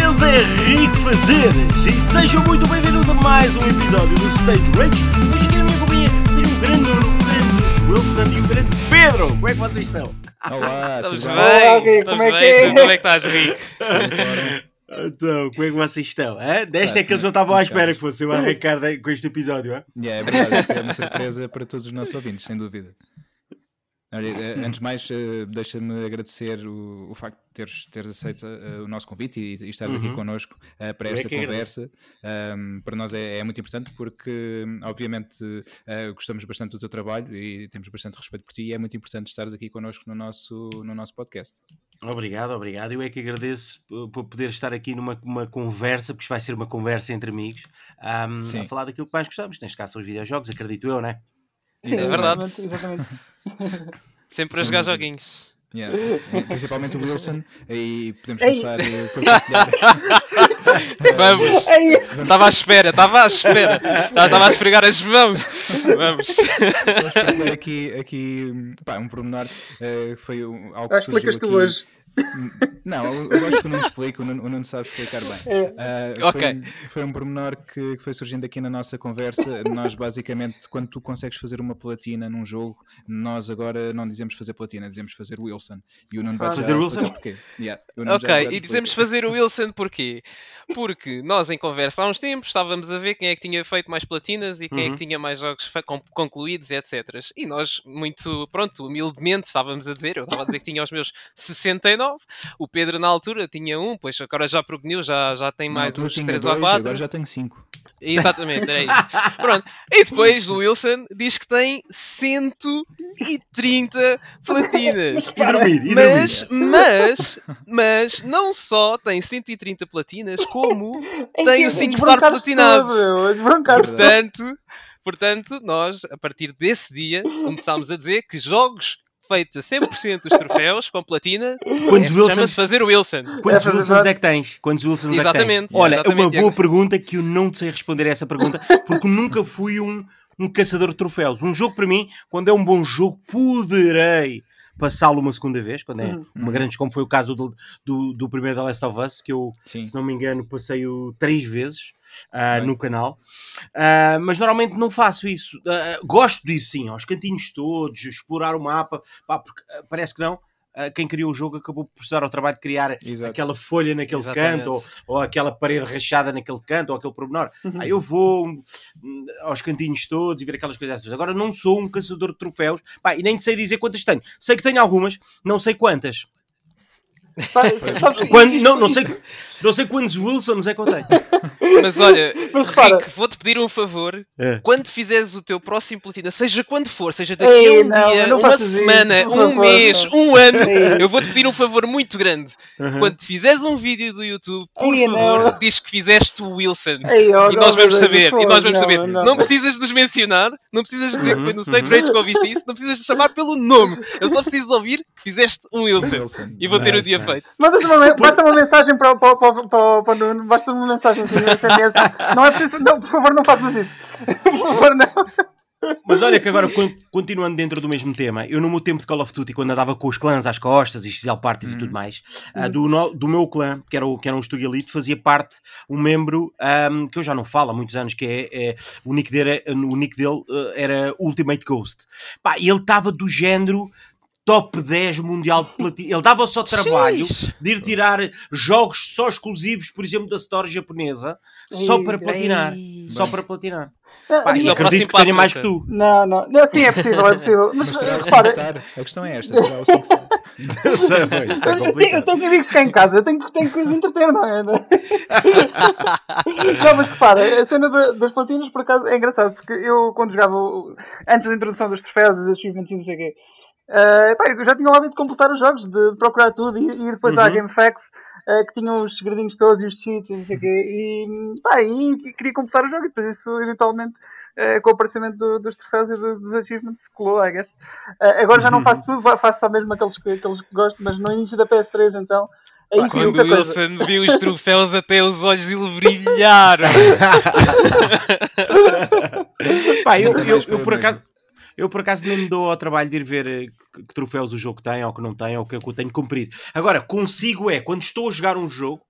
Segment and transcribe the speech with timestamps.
[0.00, 5.02] vocês é Rico Fazeres e sejam muito bem-vindos a mais um episódio do Stage Rage.
[5.32, 9.28] Hoje aqui na minha companhia tenho um grande um grande Wilson e um grande Pedro.
[9.28, 10.14] Como é que vocês estão?
[10.50, 11.68] Olá, Estamos tudo bem, bem?
[11.68, 12.50] Olá, Rico, estamos como é que bem.
[12.50, 12.68] é?
[12.74, 13.58] Como é que estás, Rico?
[15.06, 16.38] Então, como é que vocês estão?
[16.38, 16.64] hã?
[16.66, 17.94] Desta Tá, é que eles não estavam à tá, espera tá.
[17.94, 19.74] que fosse eu arrancar com este episódio.
[19.74, 19.84] hã?
[19.96, 22.90] Yeah, é verdade, isto é uma surpresa para todos os nossos ouvintes, sem dúvida.
[24.22, 28.80] Eh, antes de mais, eh, deixa-me agradecer o, o facto de teres, teres aceito eh,
[28.80, 30.14] o nosso convite e, e estares aqui Uhum.
[30.14, 31.46] connosco eh, para é esta agradeço.
[31.82, 31.90] conversa.
[32.22, 35.38] Ahm, para nós é, é muito importante porque, obviamente,
[35.86, 38.96] eh, gostamos bastante do teu trabalho e temos bastante respeito por ti e é muito
[38.96, 41.60] importante estares aqui connosco no nosso, no nosso podcast.
[42.02, 42.92] Obrigado, obrigado.
[42.92, 43.80] Eu é que agradeço
[44.12, 47.62] por poder estar aqui numa uma conversa, porque isto vai ser uma conversa entre amigos,
[48.44, 48.60] Sim.
[48.60, 49.58] a falar daquilo que mais gostamos.
[49.60, 51.20] Neste caso são os videojogos, acredito eu, não é?
[51.84, 52.44] Sim, É verdade.
[52.44, 53.04] Exatamente.
[54.30, 55.54] Sempre a Sem jogar joguinhos.
[55.76, 55.92] Yeah.
[56.46, 59.68] Principalmente o Wilson, e podemos começar eh, por partilhar.
[61.16, 61.66] Vamos!
[62.22, 63.80] Estava à espera, estava à espera.
[64.08, 65.44] Estava a esfregar as mãos.
[65.96, 66.36] Vamos.
[67.26, 69.46] Vamos aqui, aqui pá, um pormenor.
[69.80, 71.54] eh, foi um- algo que surgiu explicas tu aqui.
[71.56, 71.84] hoje.
[72.84, 75.52] Não, eu eu gosto que o Nuno explique, o Nuno, o Nuno sabe explicar bem.
[75.52, 75.74] É.
[76.20, 76.40] Ah, Ok.
[76.40, 79.62] foi, um- foi um pormenor que, que foi surgindo aqui na nossa conversa.
[79.64, 82.76] Nós, basicamente, quando tu consegues fazer uma platina num jogo,
[83.08, 85.80] nós agora não dizemos fazer platina, dizemos fazer Wilson.
[86.12, 87.10] E o Nuno vai Fazer já Wilson?
[87.10, 87.36] Porquê.
[87.58, 90.22] Yeah, o Nuno já Ok, e dizemos fazer o Wilson porquê?
[90.72, 93.90] Porque nós em conversa há uns tempos estávamos a ver quem é que tinha feito
[93.90, 94.92] mais platinas e quem é Uhum.
[94.96, 95.70] que tinha mais jogos
[96.10, 97.08] concluídos e etc.
[97.36, 100.90] E nós, muito, pronto, humildemente estávamos a dizer, eu estava a dizer que tinha os
[100.90, 102.18] meus 69,
[102.58, 106.12] o Pedro na altura tinha um, pois agora já progrediu, já, já tem mais uns
[106.14, 106.78] tinha 3 ou dois, 4.
[106.80, 107.64] Agora já tenho cinco.
[108.00, 108.92] Exatamente, era isso.
[109.38, 109.64] Pronto.
[109.92, 115.32] E depois o Wilson diz que tem 130 platinas.
[115.36, 116.64] E dormir, e Mas, dormir.
[116.66, 120.92] mas, mas não só tem 130 platinas, como
[121.34, 122.94] Tem o que- singular desbroncaste platinado.
[123.82, 124.58] portanto,
[125.02, 130.38] portanto, nós, a partir desse dia, começámos a dizer que jogos feitos a 100% dos
[130.38, 131.56] troféus com platina
[131.88, 133.24] Quantos é- Wilsons, chama-se fazer o Wilson.
[133.42, 134.58] quantos É, Wilsons é que tens?
[134.60, 135.80] Quantos Wilsons é que Exatamente, tens?
[135.80, 138.60] Olha, é uma exatamente, boa pergunta que eu não te sei responder a essa pergunta,
[138.86, 140.04] porque nunca fui um,
[140.38, 141.42] um caçador de troféus.
[141.42, 144.42] Um jogo para mim, quando é um bom jogo, poderei
[144.78, 146.26] passá-lo uma segunda vez, quando é Uhum.
[146.34, 147.54] uma grande, como foi o caso do,
[147.84, 149.84] do, do primeiro The Last of Us, que eu Sim.
[149.84, 151.92] se não me engano, passei-o três vezes
[152.32, 152.66] Bem.
[152.66, 153.18] no canal.
[153.74, 155.60] Ah, mas normalmente não faço isso.
[155.66, 160.38] Ah, gosto disso sim, aos cantinhos todos, explorar o mapa, pá, porque parece que não.
[160.74, 163.30] Ah, quem criou o jogo acabou por precisar ao trabalho de criar Exato.
[163.30, 164.58] aquela folha naquele Exatamente.
[164.58, 167.50] canto, ou, ou aquela parede rachada naquele canto, ou aquele pormenor.
[167.64, 167.80] Uhum.
[167.80, 171.00] Aí eu vou hum, aos cantinhos todos e ver aquelas coisas.
[171.00, 171.12] todas.
[171.12, 174.20] Agora não sou um caçador de troféus, pá, e nem sei dizer quantas tenho.
[174.40, 176.26] Sei que tenho algumas, não sei quantas.
[178.30, 179.06] Quando, não, não sei,
[179.62, 181.04] não sei quantos Wilsons é que eu tenho.
[181.82, 184.24] Mas olha, Mas Rick, vou-te pedir um favor.
[184.38, 184.60] É.
[184.62, 188.12] Quando fizeres o teu próximo platina, seja quando for, seja daqui Ei, a um não,
[188.12, 190.18] dia, uma isso, semana, por um favor, mês, não.
[190.18, 191.02] um ano, Ei.
[191.02, 192.54] eu vou-te pedir um favor muito grande.
[192.98, 195.58] Quando fizeres um vídeo do YouTube, por Ei, favor, não.
[195.58, 196.98] diz que fizeste o Wilson.
[197.10, 198.98] Ei, oh, E nós vamos saber, e nós vamos não, saber.
[199.06, 199.24] não.
[199.24, 201.90] Não precisas nos mencionar, não precisas dizer que foi no Uhum, Stage uhum.
[201.90, 203.98] Rage que ouviste isso, não precisas de chamar pelo nome.
[204.20, 206.22] Eu só preciso ouvir que fizeste um Wilson.
[206.22, 206.48] Wilson.
[206.60, 207.46] E vou ter o Nice, dia nice.
[207.46, 207.56] feito.
[207.60, 210.18] Mandas uma, basta uma mensagem para, o- para, o- para, o- para, o- para o
[210.18, 211.94] Nuno, basta uma mensagem assim no SMS.
[212.36, 213.94] Não é preciso, não, por favor, não faças isso.
[214.42, 215.06] Por favor, não.
[216.06, 219.06] Mas olha que agora, con- continuando dentro do mesmo tema, eu no meu tempo de
[219.06, 221.92] Call of Duty, quando andava com os clãs às costas e XL Parties e tudo
[221.92, 222.22] mais,
[222.54, 225.14] ah, do, no- do meu clã, que era, o, que era um Estúdio Elite, fazia
[225.14, 228.76] parte um membro ahm, que eu já não falo há muitos anos, que é, é-
[229.04, 232.04] o, nick dele, era- o nick dele ah, era Ultimate Ghost.
[232.42, 233.90] Pá, e ele estava do género
[234.44, 236.14] top 10 mundial de platina.
[236.14, 237.26] Ele dava só trabalho
[237.60, 238.20] de ir tirar
[238.52, 241.38] jogos só exclusivos, por exemplo, da Store japonesa,
[241.72, 242.74] só para platinar.
[243.08, 243.90] Só para platinar.
[244.30, 245.84] Ah, Pá, e é o acredito que tenha mais que tu.
[245.88, 247.72] Não, não, não, sim, é possível, é possível.
[247.74, 248.76] Mas, Mas repara, 5 star.
[248.96, 250.28] A questão é esta: tirar o 5 star.
[250.84, 252.24] Eu sei, é eu tenho, eu complicado.
[252.24, 254.62] tenho amigos cá em casa, eu tenho, tenho que os entreter, não é?
[254.62, 254.86] não,
[256.96, 260.54] mas repara, a cena da- das platinas por acaso é engraçado, porque eu quando jogava
[261.28, 263.34] antes da introdução dos troféus, dos achievements e não sei o quê,
[263.88, 266.78] eh, pá, eu já tinha o hábito de completar os jogos, de, de procurar tudo
[266.78, 267.54] e, e ir depois à Uhum.
[267.54, 268.02] GameFAQs
[268.48, 271.60] eh, que tinham os segredinhos todos e os cheats e não sei o quê, e,
[271.62, 274.14] pá, e queria completar o jogo e depois isso eventualmente.
[274.56, 277.68] eh, com o aparecimento do- dos troféus e do- dos achievements, colou, I guess.
[278.40, 281.32] Agora já não faço tudo, faço só mesmo aqueles que, aqueles que gosto, mas no
[281.32, 282.48] início da PS3 então,
[282.92, 283.54] aí Quando o coisa.
[283.56, 286.86] Wilson viu os troféus, até os olhos dele brilharam.
[290.04, 291.20] Pá, eu, eu, eu o por acaso.
[291.76, 294.58] Eu por acaso nem me dou ao trabalho de ir ver eh, que, troféus o
[294.58, 296.48] jogo tem ou que não tem ou que eu tenho que cumprir.
[296.72, 299.02] Agora, consigo é, quando estou a jogar um jogo,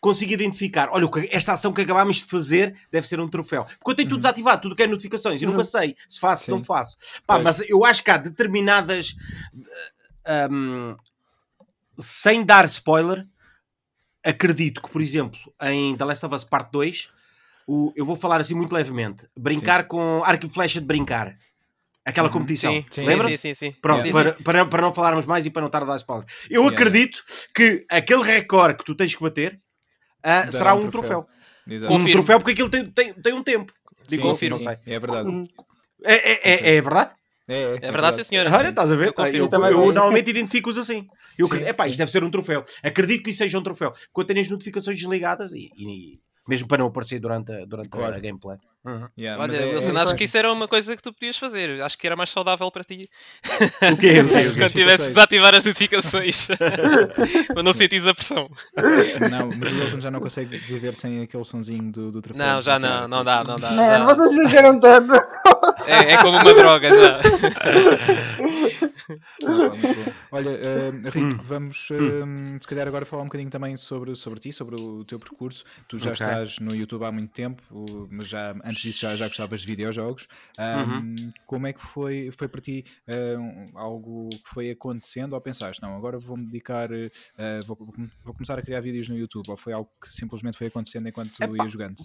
[0.00, 3.64] consigo identificar, olha, esta ação que acabámos de fazer deve ser um troféu.
[3.64, 4.22] Porque eu tenho tudo Uhum.
[4.22, 5.52] desativado, tudo que é notificações, e Uhum.
[5.52, 6.64] nunca sei se faço, se não Sim.
[6.64, 6.96] faço.
[7.26, 9.14] Pá, mas eu acho que há determinadas.
[10.26, 10.96] eh, hum,
[11.98, 13.26] sem dar spoiler,
[14.24, 17.08] acredito que, por exemplo, em The Last of Us Part 2,
[17.66, 21.36] o, eu vou falar assim muito levemente: brincar com arco e flecha de brincar.
[22.04, 22.32] Aquela Uhum.
[22.32, 22.72] competição.
[22.72, 23.36] Sim, Sim, sim, Lembra-se?
[23.38, 23.76] sim, sim, sim.
[23.80, 24.12] Pronto, Sim, sim.
[24.12, 26.26] para, para, para não falarmos mais e para não estar a dar spoiler.
[26.50, 26.74] Eu Yeah.
[26.76, 27.22] acredito
[27.54, 29.60] que aquele recorde que tu tens que bater
[30.22, 31.26] Dará será um troféu.
[31.68, 31.92] Exato.
[31.92, 32.12] Um Confirmo.
[32.22, 33.72] troféu porque aquilo tem, tem, tem um tempo.
[34.08, 34.76] Sim, Digo, sim, não sei.
[34.86, 35.28] É verdade.
[35.28, 35.44] Uhum.
[36.04, 37.12] É, é, é, é verdade?
[37.48, 38.50] É, é, É verdade, sim, senhora.
[38.56, 39.08] Olha, estás a ver?
[39.08, 39.48] Eu confirmo.
[39.52, 39.92] Eu, eu vai.
[39.92, 41.06] normalmente identifico-os assim.
[41.38, 42.64] Eu, Sim, acredito- epá, isto deve ser um troféu.
[42.82, 43.92] Acredito que isso seja um troféu.
[44.12, 48.14] Quando tenho as notificações desligadas e, e- mesmo para não aparecer durante, a- durante Claro.
[48.16, 48.58] a gameplay.
[48.84, 49.06] Uhum.
[49.16, 51.36] Yeah, mas Olha, é- Wilson, é- acho que isso era uma coisa que tu podias
[51.38, 51.80] fazer.
[51.82, 53.08] Acho que era mais saudável para ti.
[53.92, 54.14] O quê?
[54.58, 56.48] Quando tivesses de ativar as notificações.
[57.54, 58.50] para não sentires a pressão.
[59.30, 62.44] Não, mas o Wilson já não consegue viver sem aquele sonzinho do, do troféu.
[62.44, 63.70] Não, já não, não dá, não dá.
[63.70, 65.12] Man, vocês viajaram tanto.
[65.86, 67.22] É, é como uma droga já.
[70.30, 71.44] Olha, eh, Rico, Hum.
[71.44, 75.18] vamos eh, se calhar agora falar um bocadinho também sobre, sobre ti, sobre o teu
[75.18, 75.64] percurso.
[75.88, 76.26] Tu já Ok.
[76.26, 77.62] estás no YouTube há muito tempo,
[78.10, 80.26] mas já antes disso já, já gostavas de videojogos.
[80.58, 81.30] Ah, Uhum.
[81.46, 82.84] Como é que foi, foi para ti
[83.38, 86.88] um- algo que foi acontecendo ou pensaste, não, agora vou-me dedicar,
[87.66, 90.56] vou, vou com- vou começar a criar vídeos no YouTube ou foi algo que simplesmente
[90.58, 91.96] foi acontecendo enquanto tu Epá, ias jogando?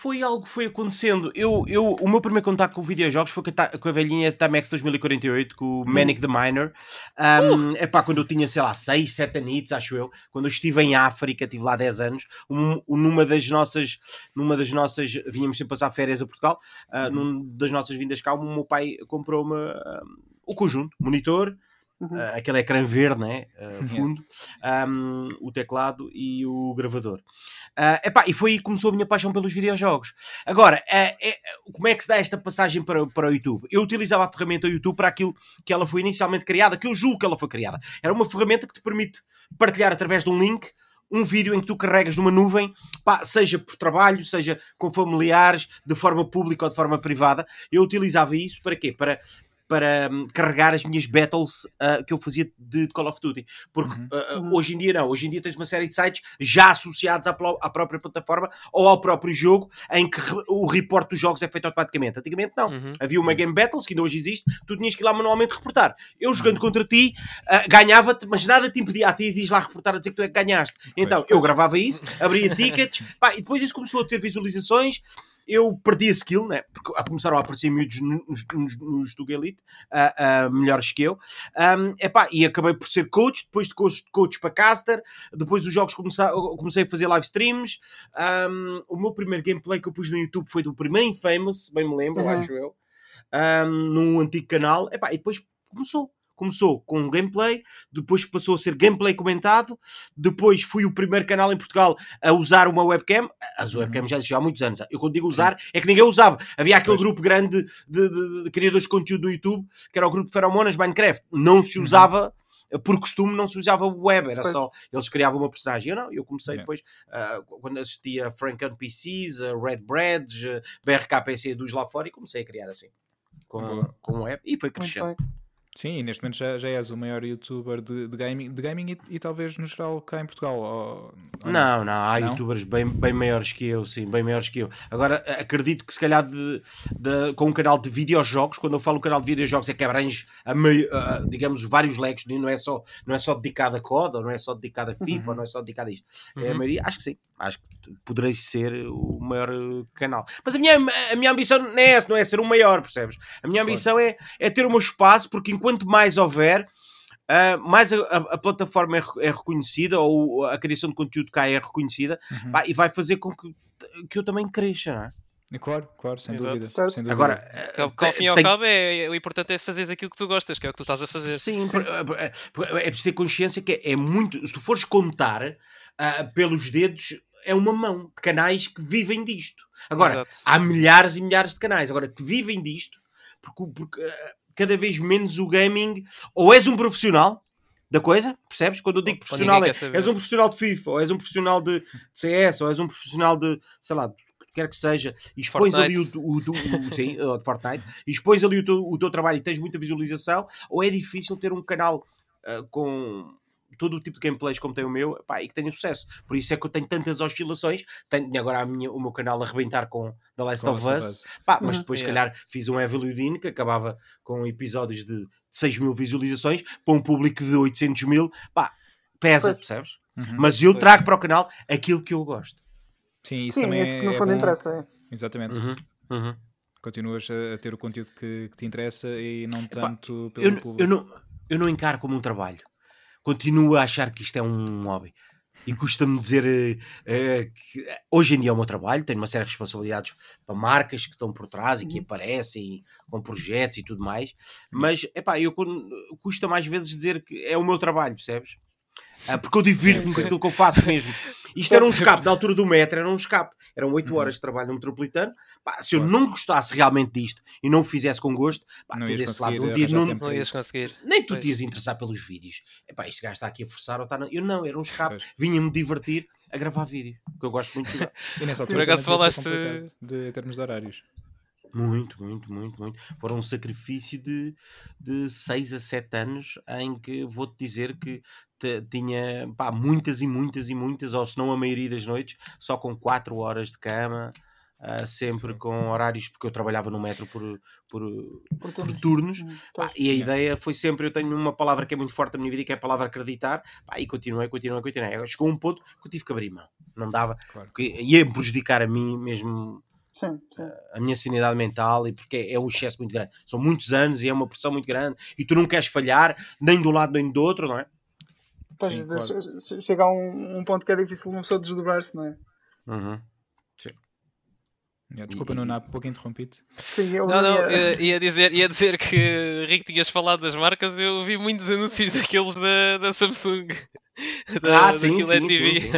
[0.00, 1.32] Foi algo que foi acontecendo.
[1.34, 5.80] Eu, eu, o meu primeiro contato com videojogos foi com a, velhinha Tamex 2048, com
[5.80, 6.72] o Manic the Miner.
[7.18, 10.08] Um, epá, quando eu tinha, sei lá, 6, 7 anitos, acho eu.
[10.30, 12.28] Quando eu estive em África, estive lá 10 anos.
[12.48, 13.98] Um, um- numa das nossas,
[14.36, 16.60] numa das nossas, vínhamos sempre passar férias a Portugal.
[16.92, 20.16] Uh, numa das nossas vindas cá, o meu pai comprou-me um,
[20.46, 21.56] o conjunto, monitor,
[22.00, 22.16] Uhum.
[22.16, 23.46] uh, aquele ecrã verde, né?
[23.56, 23.88] Uh, Yeah.
[23.88, 24.24] fundo,
[24.88, 27.18] um, o teclado e o gravador.
[27.78, 30.12] Uh, epá, e foi aí que começou a minha paixão pelos videojogos.
[30.46, 31.16] Agora, é-
[31.72, 33.66] como é que se dá esta passagem para, para o YouTube?
[33.70, 35.34] Eu utilizava a ferramenta YouTube para aquilo
[35.64, 37.78] que ela foi inicialmente criada, que eu julgo que ela foi criada.
[38.02, 39.22] Era uma ferramenta que te permite
[39.58, 40.68] partilhar através de um link
[41.10, 42.72] um vídeo em que tu carregas numa nuvem,
[43.02, 47.46] pá, seja por trabalho, seja com familiares, de forma pública ou de forma privada.
[47.72, 48.92] Eu utilizava isso para quê?
[48.92, 49.18] Para
[49.68, 53.46] para hum, carregar as minhas battles ah, que eu fazia de Call of Duty.
[53.72, 54.08] Porque Uhum.
[54.12, 54.54] ah, Uhum.
[54.54, 55.08] hoje em dia não.
[55.08, 57.30] Hoje em dia tens uma série de sites já associados à,
[57.60, 61.48] à própria plataforma ou ao próprio jogo em que re- o report dos jogos é
[61.48, 62.18] feito automaticamente.
[62.18, 62.70] Antigamente não.
[62.70, 62.92] Uhum.
[62.98, 65.94] Havia uma Game Battles, que ainda hoje existe, tu tinhas que ir lá manualmente reportar.
[66.18, 67.12] Eu jogando contra ti,
[67.46, 70.16] ah, ganhava-te, mas nada te impedia a ti de ir lá reportar a dizer que
[70.16, 70.74] tu é que ganhaste.
[70.96, 75.02] Então, eu gravava isso, abria tickets, pá, e depois isso começou a ter visualizações.
[75.48, 76.62] Eu perdi a skill, né?
[76.74, 81.18] Porque começaram a aparecer miúdos nos, nos, nos Tuga Elite, ah, ah, melhores que eu.
[81.56, 85.02] Um, epá, e acabei por ser coach, depois de coach, coach para caster,
[85.32, 87.78] depois os jogos comecei, comecei a fazer live streams.
[88.50, 91.88] Um, o meu primeiro gameplay que eu pus no YouTube foi do primeiro Infamous, bem
[91.88, 92.28] me lembro, Uhum.
[92.28, 92.76] acho eu,
[93.66, 94.88] um, num antigo canal.
[94.92, 96.12] Epá, e depois começou.
[96.38, 97.62] Começou com gameplay,
[97.92, 99.76] depois passou a ser gameplay comentado,
[100.16, 103.28] depois fui o primeiro canal em Portugal a usar uma webcam.
[103.56, 104.78] As webcams já existiam há muitos anos.
[104.90, 106.38] Eu quando digo usar, é que ninguém usava.
[106.56, 107.00] Havia aquele Pois.
[107.00, 110.32] grupo grande de, de- de criadores de conteúdo no YouTube, que era o grupo de
[110.32, 111.24] Feromonas Minecraft.
[111.32, 111.84] Não se Uhum.
[111.84, 112.32] usava
[112.84, 114.52] por costume não se usava web, era Pois.
[114.52, 115.88] só eles criavam uma personagem.
[115.90, 116.62] Eu não, eu comecei Yeah.
[116.62, 122.08] depois ah, quando assistia a Frank NPCs, a Red Breads, a BRKPC dos lá fora
[122.08, 122.88] e comecei a criar assim
[123.48, 123.94] com, Boa.
[124.02, 125.16] com web e foi Muito crescendo.
[125.80, 128.90] Sim, e neste momento já, já és o maior youtuber de, de gaming, de gaming
[128.90, 130.56] e, e talvez no geral cá em Portugal.
[130.56, 132.30] ou- ou Não, não, há Não?
[132.30, 134.68] youtubers bem, bem maiores que eu, sim, bem maiores que eu.
[134.90, 136.60] Agora, acredito que se calhar de,
[136.98, 140.26] de- com um canal de videojogos, quando eu falo canal de videojogos é que abrange,
[140.44, 144.16] a mei- a- digamos, vários leques, não é, só, não é só dedicado a COD,
[144.16, 145.28] ou não é só dedicado a FIFA, Uhum.
[145.28, 146.04] ou não é só dedicado a isto.
[146.38, 146.58] É a Uhum.
[146.58, 147.64] maioria, acho que sim, acho que
[148.04, 150.24] poderei ser o maior eh, canal.
[150.44, 150.76] Mas a minha,
[151.12, 153.16] a minha ambição não é essa, não é ser o maior, percebes?
[153.42, 153.70] A minha Claro.
[153.70, 156.66] ambição é, é ter o meu espaço, porque enquanto mais houver,
[157.28, 161.46] ah, mais a, a- a plataforma é, é reconhecida ou a criação de conteúdo cá
[161.48, 162.52] é reconhecida Uhum.
[162.52, 163.54] pá, e vai fazer com que,
[164.10, 165.10] que eu também cresça, não é?
[165.60, 166.56] Claro, claro, sem Exato.
[166.56, 166.66] dúvida.
[166.70, 166.90] Certo.
[166.92, 167.12] sem dúvida.
[167.14, 170.16] Agora, ao- que ao fim e ao cabo, é, o importante é fazeres aquilo que
[170.18, 171.38] tu gostas, que é o que tu estás a fazer.
[171.38, 171.80] Sim, por-
[172.18, 174.46] é, é, é preciso ter consciência que é, é muito.
[174.46, 175.56] Se tu fores contar
[175.96, 177.14] ah, pelos dedos,
[177.48, 179.64] é uma mão de canais que vivem disto.
[179.88, 180.30] Agora, Exato.
[180.44, 182.98] há milhares e milhares de canais agora que vivem disto
[183.40, 187.44] porque, porque, ah, cada vez menos o gaming ou és um profissional
[187.90, 188.80] da coisa, percebes?
[188.80, 191.80] Quando eu digo profissional, é, és um profissional de FIFA, ou és um profissional de,
[191.80, 194.12] de CS, ou és um profissional de, sei lá,
[194.52, 198.44] quer que seja, e expões ali o, o, o, o- sim, de Fortnite, e expões
[198.44, 201.62] ali o teu, o teu trabalho e tens muita visualização, ou é difícil ter um
[201.62, 202.04] canal
[202.44, 203.32] ah, com
[203.78, 206.06] todo o tipo de gameplays como tem o meu pá, e que tenha sucesso.
[206.26, 207.84] Por isso é que eu tenho tantas oscilações.
[208.08, 211.22] Tenho agora a minha, o meu canal a arrebentar com The Last Com of Us,
[211.46, 211.82] pá, mas Uhum.
[211.82, 212.28] depois, se Yeah.
[212.30, 217.00] calhar, fiz um Evil Within que acabava com episódios de 6 mil visualizações para um
[217.00, 218.72] público de 800 mil, pá,
[219.20, 219.56] pesa, Pois.
[219.58, 219.98] percebes?
[220.16, 220.36] Uhum.
[220.38, 220.80] Mas eu Pois.
[220.80, 222.60] trago para o canal aquilo que eu gosto.
[223.22, 224.34] Sim, isso Sim, também é isso que no é fundo bom.
[224.36, 224.70] interessa.
[224.70, 225.14] É.
[225.14, 225.56] Exatamente.
[225.58, 225.74] Uhum,
[226.10, 226.36] uhum.
[226.80, 230.60] Continuas a ter o conteúdo que, que te interessa e não Epá, tanto pelo eu,
[230.60, 230.76] público.
[230.82, 231.06] eu, não,
[231.50, 232.60] eu não encaro como um trabalho.
[233.28, 235.12] Continuo a achar que isto é um hobby.
[235.66, 236.46] E custa-me dizer
[237.04, 240.14] eh, que eh, hoje em dia é o meu trabalho, tenho uma série de responsabilidades
[240.46, 242.04] para marcas que estão por trás e que Uhum.
[242.04, 244.34] aparecem com projetos e tudo mais,
[244.72, 245.54] mas epá, eu
[246.22, 248.56] custa mais vezes dizer que é o meu trabalho, percebes?
[249.26, 251.12] Ah, porque eu divirto-me com aquilo que eu faço mesmo.
[251.56, 253.56] Isto era um escape, na altura do metro, era um escape.
[253.76, 254.16] Eram 8 Uhum.
[254.18, 255.32] horas de trabalho no metropolitano.
[255.64, 256.12] Pá, se eu Claro.
[256.12, 259.40] não gostasse realmente disto e não o fizesse com gosto, pá, Não ter ias esse
[259.42, 260.94] lado um dia não, Não ias conseguir.
[261.04, 261.40] nem tu Pois.
[261.40, 262.62] te ias interessar pelos vídeos.
[262.88, 264.18] Epá, este gajo está aqui a forçar ou está.
[264.18, 265.22] na- Eu não, era um escape.
[265.38, 268.12] Vinha-me divertir a gravar vídeo, que eu gosto muito de jogar.
[268.40, 271.02] E nessa Por altura acaso devia ser falaste- de em termos de horários.
[271.74, 272.98] Muito, muito, muito, muito.
[273.20, 274.54] Foram um sacrifício de,
[274.98, 278.22] de 6 a 7 anos em que vou-te dizer que
[278.90, 282.76] tinha pá, muitas e muitas e muitas, ou se não a maioria das noites, só
[282.76, 284.32] com 4 horas de cama,
[284.80, 287.42] ah, sempre com horários, porque eu trabalhava no metro por,
[287.88, 288.02] por,
[288.60, 289.00] Por por turnos.
[289.00, 289.38] turnos.
[289.42, 292.34] Hum, Pá, e a ideia foi sempre, eu tenho uma palavra que é muito forte
[292.34, 295.26] na minha vida, que é a palavra acreditar, pá, e continuei, continuei, continuei.
[295.26, 296.68] Chegou um ponto que eu tive que abrir mão.
[296.96, 297.72] Não dava, Claro.
[297.78, 299.82] ia prejudicar a mim mesmo,
[300.18, 300.62] Sim, sim.
[300.92, 303.30] a minha sanidade mental, e porque é um excesso muito grande.
[303.46, 306.80] São muitos anos e é uma pressão muito grande, e tu não queres falhar, nem
[306.80, 307.86] de um lado nem do outro, não é?
[308.78, 309.26] Pois, Sim, claro.
[309.42, 312.36] che- che- chega a um, um ponto que é difícil uma pessoa desdobrar-se, não é?
[312.86, 313.20] Uhum.
[315.10, 316.62] Yeah, desculpa, Nuno, há pouco interrompi-te.
[316.76, 320.54] Sim, eu Não, não, ia- ia, ia dizer, ia dizer que Rico tinhas falado das
[320.54, 323.68] marcas, eu vi muitos anúncios daqueles da, da Samsung.
[324.64, 325.80] Ah, sim, é sim, TV.
[325.80, 325.92] sim,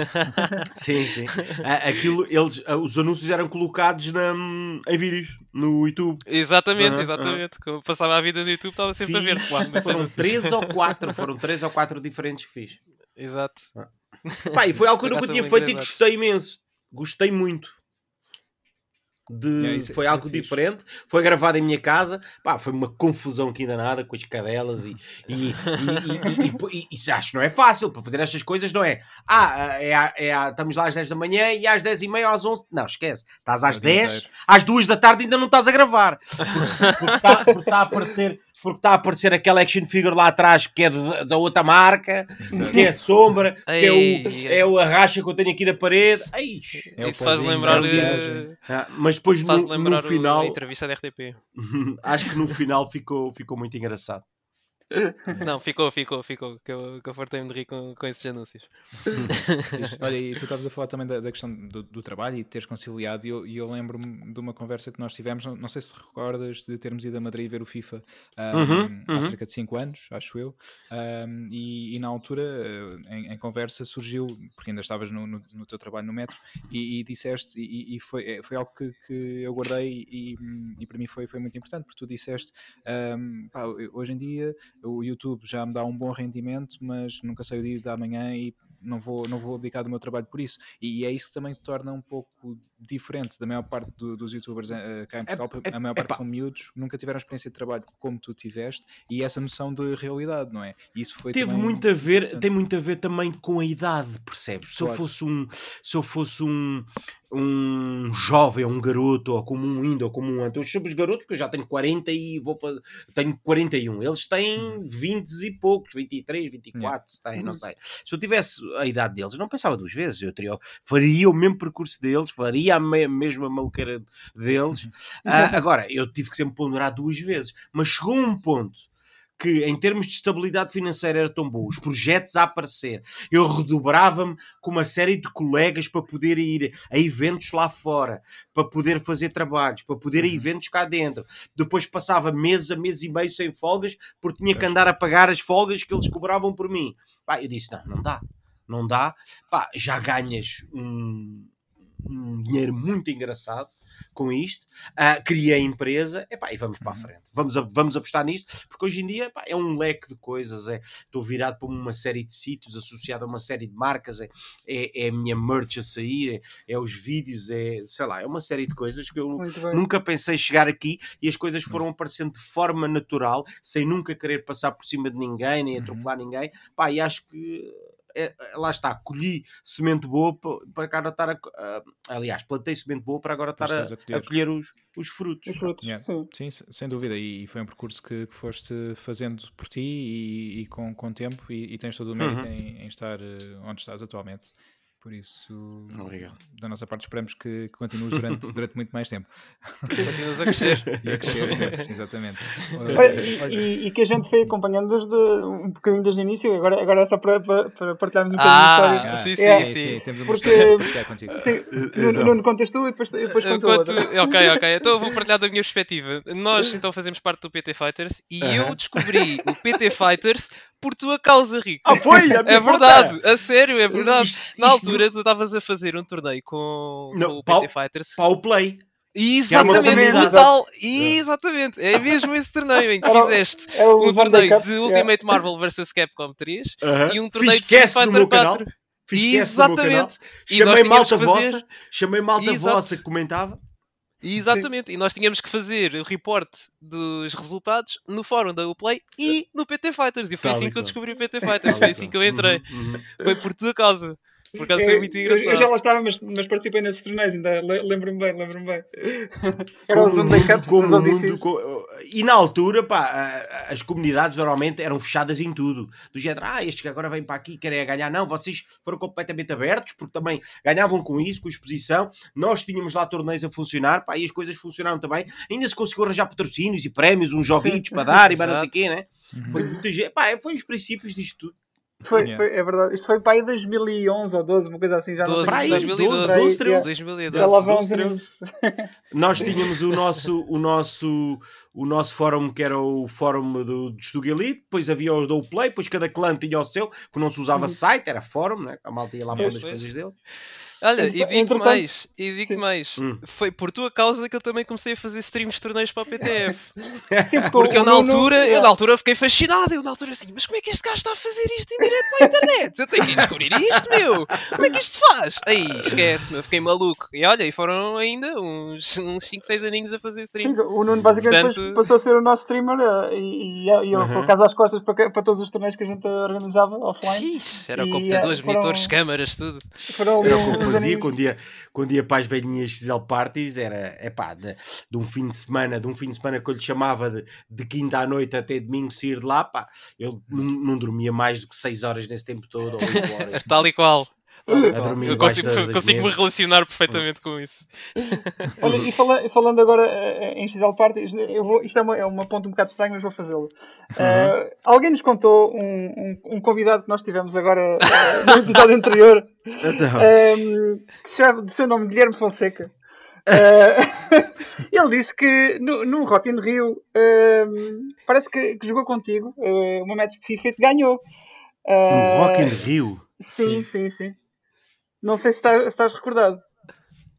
[0.75, 1.25] Sim, sim.
[1.65, 4.35] Ah, Aquilo, eles, ah, os anúncios eram colocados na,
[4.89, 6.19] em vídeos no YouTube.
[6.27, 7.59] exatamente, Aham, exatamente.
[7.61, 10.53] Como eu passava a vida no YouTube, estava sempre a ver Fiz- claro, foram três
[10.53, 12.79] ou quatro, foram três ou quatro diferentes que fiz.
[13.17, 13.63] Exato.
[14.55, 16.59] Pá, e foi algo que eu nunca tinha feito e gostei imenso.
[16.93, 17.69] Gostei muito.
[19.33, 20.41] De, Yeah, isso é- foi é algo fixe.
[20.41, 20.85] diferente.
[21.07, 22.21] Foi gravado em minha casa.
[22.43, 24.97] Pá, foi uma confusão que ainda nada com as cadelas e,
[25.29, 25.55] e,
[26.73, 29.01] e, e, acho que não é fácil para fazer estas coisas, não é?
[29.29, 29.93] Ah, é,
[30.29, 32.65] é, estamos lá às 10 da manhã e às 10 e meia às 11.
[32.73, 33.25] Não, esquece.
[33.39, 34.35] Estás às O dia 10, inteiro.
[34.47, 36.19] às 2 da tarde ainda não estás a gravar.
[36.19, 38.41] Porque- está tá a aparecer.
[38.63, 42.27] Porque está a aparecer aquela action figure lá atrás que é do- da outra marca,
[42.41, 42.71] Exato.
[42.73, 45.65] que é a sombra, que é, o, é o- a racha que eu tenho aqui
[45.65, 46.23] na parede.
[46.33, 46.61] Ai,
[46.97, 48.57] É o Isso faz lembrar, eh, viagem.
[48.69, 51.35] ah, mas depois faz no, lembrar no o- final, a entrevista da RTP.
[52.03, 54.25] acho que no final ficou, ficou muito engraçado.
[55.45, 56.59] Não, ficou, ficou, ficou.
[56.65, 58.69] Que eu, que eu fartei-me de rir com, com esses anúncios.
[60.01, 62.49] Olha, e tu estavas a falar também da, da questão do, do trabalho e de
[62.49, 65.83] teres conciliado, e eu, eu lembro-me de uma conversa que nós tivemos, não, não sei
[65.83, 68.03] se recordas de termos ido a Madrid ver o FIFA
[68.39, 69.23] um, Uhum, há uhum.
[69.23, 70.55] cerca de 5 anos, acho eu,
[70.93, 75.43] um, e, e na altura, eh, em, em conversa, surgiu, porque ainda estavas no, no,
[75.53, 76.37] no teu trabalho no metro,
[76.71, 80.37] e, e disseste, e, e foi, eh, foi algo que, que eu guardei e,
[80.79, 82.53] e para mim foi, foi muito importante, porque tu disseste,
[83.17, 87.45] um, pá, hoje em dia o YouTube já me dá um bom rendimento, mas nunca
[87.45, 90.41] sei o dia da manhã e não vou, não vou abdicar do meu trabalho por
[90.41, 90.59] isso.
[90.81, 94.71] E é isso que também torna um pouco diferente da maior parte do- dos youtubers
[94.71, 95.49] eh, cá em Portugal.
[95.49, 96.17] porque é- a maior parte epá.
[96.17, 100.53] são miúdos, nunca tiveram experiência de trabalho como tu tiveste e essa noção de realidade,
[100.53, 100.73] não é?
[100.97, 102.41] Isso foi Teve muito a ver, importante.
[102.41, 104.75] tem muito a ver também com a idade, percebes?
[104.75, 104.99] Se eu Claro.
[105.03, 105.47] fosse um,
[105.83, 106.85] se eu fosse um,
[107.33, 110.95] um jovem, um garoto, ou como um indo, ou como um antes, eu chamo os
[110.95, 112.81] garotos porque eu já tenho 40 e vou fazer,
[113.15, 114.03] tenho 41.
[114.03, 117.59] Eles têm 20 e poucos, 23, 24, se têm, não Uhum.
[117.59, 117.75] sei.
[118.05, 121.57] Se eu tivesse a idade deles, não pensava duas vezes, eu teria, faria o mesmo
[121.59, 124.03] percurso deles, faria a me- mesma maluqueira
[124.35, 124.89] deles.
[125.25, 128.79] Ah, agora, eu tive que sempre ponderar duas vezes, mas chegou um ponto
[129.39, 134.37] que em termos de estabilidade financeira era tão bom, os projetos a aparecer, eu redobrava-me
[134.61, 138.21] com uma série de colegas para poder ir a eventos lá fora,
[138.53, 140.35] para poder fazer trabalhos, para poder ir a Uhum.
[140.37, 141.25] eventos cá dentro.
[141.57, 145.31] Depois passava meses a mês e meio sem folgas, porque tinha que andar a pagar
[145.31, 146.95] as folgas que eles cobravam por mim.
[147.25, 148.21] Pá, eu disse, não, não dá,
[148.69, 149.15] não dá.
[149.51, 151.47] Pá, já ganhas um,
[152.09, 153.69] um dinheiro muito engraçado.
[154.15, 157.01] com isto, uh, criei a empresa, epá, e vamos para a Uhum.
[157.01, 157.21] frente.
[157.33, 160.69] Vamos, a- vamos apostar nisto, porque hoje em dia epá, é um leque de coisas.
[160.69, 164.29] É, estou virado para uma série de sítios associado a uma série de marcas, é,
[164.67, 168.27] é, é a minha merch a sair, é, é os vídeos, é sei lá, é
[168.27, 169.39] uma série de coisas que eu
[169.75, 174.45] nunca pensei chegar aqui e as coisas foram aparecendo de forma natural, sem nunca querer
[174.45, 175.83] passar por cima de ninguém, nem Uhum.
[175.83, 176.51] atropelar ninguém.
[176.77, 177.71] Pá, e acho que
[178.15, 182.75] é- é- lá está, colhi semente boa pa- para agora estar a, a- aliás, plantei
[182.75, 184.49] semente boa para agora estar a, a a colher.
[184.49, 185.47] os, os frutos.
[185.53, 185.85] Os frutos.
[185.87, 186.05] Yeah.
[186.05, 186.29] Sim.
[186.33, 190.61] Sim, se- sem dúvida, e foi um percurso que, que foste fazendo por ti e,
[190.63, 192.47] e com, com tempo, e, e tens todo o mérito Uhum.
[192.53, 194.47] em, em estar eh, onde estás atualmente.
[195.03, 196.37] Por isso, Obrigado.
[196.61, 199.27] da nossa parte, esperamos que, que continues durante, durante muito mais tempo
[199.81, 201.01] Continuas a crescer.
[201.03, 202.39] e a crescer sempre, exatamente.
[202.79, 203.15] Olha,
[203.49, 206.83] e, e- e que a gente foi acompanhando desde um bocadinho desde o início, agora,
[206.83, 209.19] agora é só para, para, para partilharmos um bocadinho Ah, história.
[209.25, 209.65] sim, sim, É.
[209.75, 210.01] sim.
[210.05, 211.33] temos uma Porque- história contigo.
[211.41, 211.65] Sim,
[211.99, 214.23] Nuno, Nuno, contas tu e depois, depois conto outra.
[214.23, 214.75] Ok, ok.
[214.77, 216.23] Então eu vou partilhar da minha perspectiva.
[216.27, 218.75] Nós então fazemos parte do PT Fighters e eu Aham.
[218.75, 221.83] descobri o PT Fighters por tua causa, Rico.
[221.85, 222.21] Ah, foi?
[222.47, 224.29] É verdade, a sério, é verdade.
[224.29, 227.61] Isto- Na isto- altura tu estavas a fazer um torneio com, Não, com o pau-
[227.61, 228.15] PT Fighters.
[228.17, 228.79] Para o play.
[229.15, 230.31] Exatamente, o comunidade.
[230.33, 230.67] tal.
[230.81, 234.63] Exatamente, é mesmo esse torneio em que Era fizeste Era o um Sunday torneio Cup.
[234.65, 234.87] de yeah.
[234.87, 237.11] Ultimate Marvel vs Capcom 3 Aham.
[237.15, 238.57] e um torneio Fiz de Street Fighter meu canal.
[238.59, 238.73] 4.
[239.09, 239.89] Fiz cast no meu canal.
[240.07, 240.19] Exatamente.
[240.47, 241.65] Chamei malta fazer- vossa.
[241.91, 242.75] Chamei malta Exato.
[242.75, 243.59] vossa que comentava.
[244.23, 246.49] Exatamente, e nós tínhamos que fazer o report
[246.81, 250.31] dos resultados no fórum da Uplay e no PT Fighters.
[250.31, 250.85] E foi Tal assim e que eu qual.
[250.85, 252.63] descobri o PT Fighters, foi assim que eu entrei.
[252.71, 253.03] Uhum, uhum.
[253.23, 254.19] Foi por tua causa.
[254.53, 255.71] Por acaso foi muito Eu- eu- já engraçado.
[255.71, 258.83] lá estava, mas, mas participei nesses torneios, ainda le- lembro-me bem, lembro-me bem.
[259.89, 264.83] Era o Como Sunday Cups como mundo- co- E na altura, pá, as comunidades normalmente
[264.83, 265.87] eram fechadas em tudo.
[266.13, 268.11] Do género, ah, estes que agora vêm para aqui querem ganhar.
[268.11, 272.11] Não, vocês foram completamente abertos, porque também ganhavam com isso, com exposição.
[272.35, 275.25] Nós tínhamos lá torneios a funcionar, pá, e as coisas funcionaram também.
[275.51, 278.69] Ainda se conseguiu arranjar patrocínios e prémios, uns joguitos para dar e para não sei
[278.69, 279.07] o quê, né?
[279.35, 279.53] Uhum.
[279.53, 280.11] Foi muita gente.
[280.11, 281.55] Pá, foi os princípios disto tudo.
[282.03, 282.37] Foi, Yeah.
[282.37, 282.95] foi, é verdade.
[282.95, 285.69] Isto foi para aí 2011 ou 12, uma coisa assim, já não 12, Para aí,
[285.69, 286.85] tenho 2012, 12, 12, 13.
[286.85, 287.39] 2012.
[287.39, 288.33] Já lá vão 12, uns aninhos.
[289.13, 291.39] Nós tínhamos o nosso, o nosso,
[291.75, 295.69] o nosso fórum que era o fórum do, do Elite, depois havia o do Play,
[295.69, 297.69] depois cada clã tinha o seu, porque não se usava Uhum.
[297.69, 298.79] site, era fórum, né?
[298.83, 300.13] a malta ia lá Pois, para as coisas dele.
[300.83, 302.57] Olha, e entretanto- mais, e Sim.
[302.57, 303.19] mais, Hum.
[303.25, 306.07] foi por tua causa que eu também comecei a fazer streams de torneios para o
[306.07, 306.59] PTF.
[307.29, 308.63] Sim, porque eu na Nuno- altura, eu yeah.
[308.63, 311.13] na altura fiquei fascinado, eu na altura assim, mas como é que este gajo está
[311.13, 312.79] a fazer isto em direto para a internet?
[312.81, 314.27] Eu tenho que ir descobrir isto, meu!
[314.27, 315.37] Como é que isto se faz?
[315.47, 317.09] Aí, esquece-me, eu fiquei maluco.
[317.13, 320.55] E olha, e foram ainda uns, uns 5, 6 aninhos a fazer stream.
[320.55, 323.65] Sim, o Nuno basicamente Portanto- depois passou a ser o nosso streamer eh, e, e,
[323.67, 324.09] e eu, Uhum.
[324.15, 327.37] por acaso, às costas para, para todos os torneios que a gente organizava offline.
[327.37, 329.59] Ixi, era E, computadores, eh, foram- monitores, câmaras, tudo.
[329.75, 330.23] Foram
[330.73, 331.03] fazia aninhos.
[331.03, 331.37] quando ia,
[331.73, 334.57] quando ia para as velhinhas XL Parties, era epá, de,
[334.91, 337.25] de um fim de semana, de um fim de semana que eu lhe chamava de,
[337.49, 341.41] de quinta à noite até domingo sair de lá, pá, eu não, não dormia mais
[341.41, 343.45] do que 6 horas nesse tempo todo, ou 8 horas.
[343.45, 344.07] Tal e qual.
[344.47, 347.67] Dormir Eu consigo, da- consigo me relacionar perfeitamente com isso.
[348.63, 352.05] Olha, e fala- falando agora eh, em XL Parties, eu vou, isto é uma, é
[352.05, 353.49] uma ponta um bocado estranha, mas vou fazê-lo.
[353.99, 358.77] Eh, alguém nos contou um, um, um convidado que nós tivemos agora eh, no episódio
[358.77, 362.71] anterior, Então, ehm, que se chama de seu nome Guilherme Fonseca.
[363.27, 363.77] Eh,
[364.73, 369.81] ele disse que no, no Rock in Rio ehm, parece que, que jogou contigo eh,
[369.85, 370.99] uma match de FIFA e te ganhou.
[371.67, 373.01] no Eh, Rock in Rio.
[373.21, 374.15] Sim, sim, sim.
[375.03, 376.39] Não sei se estás, se estás recordado.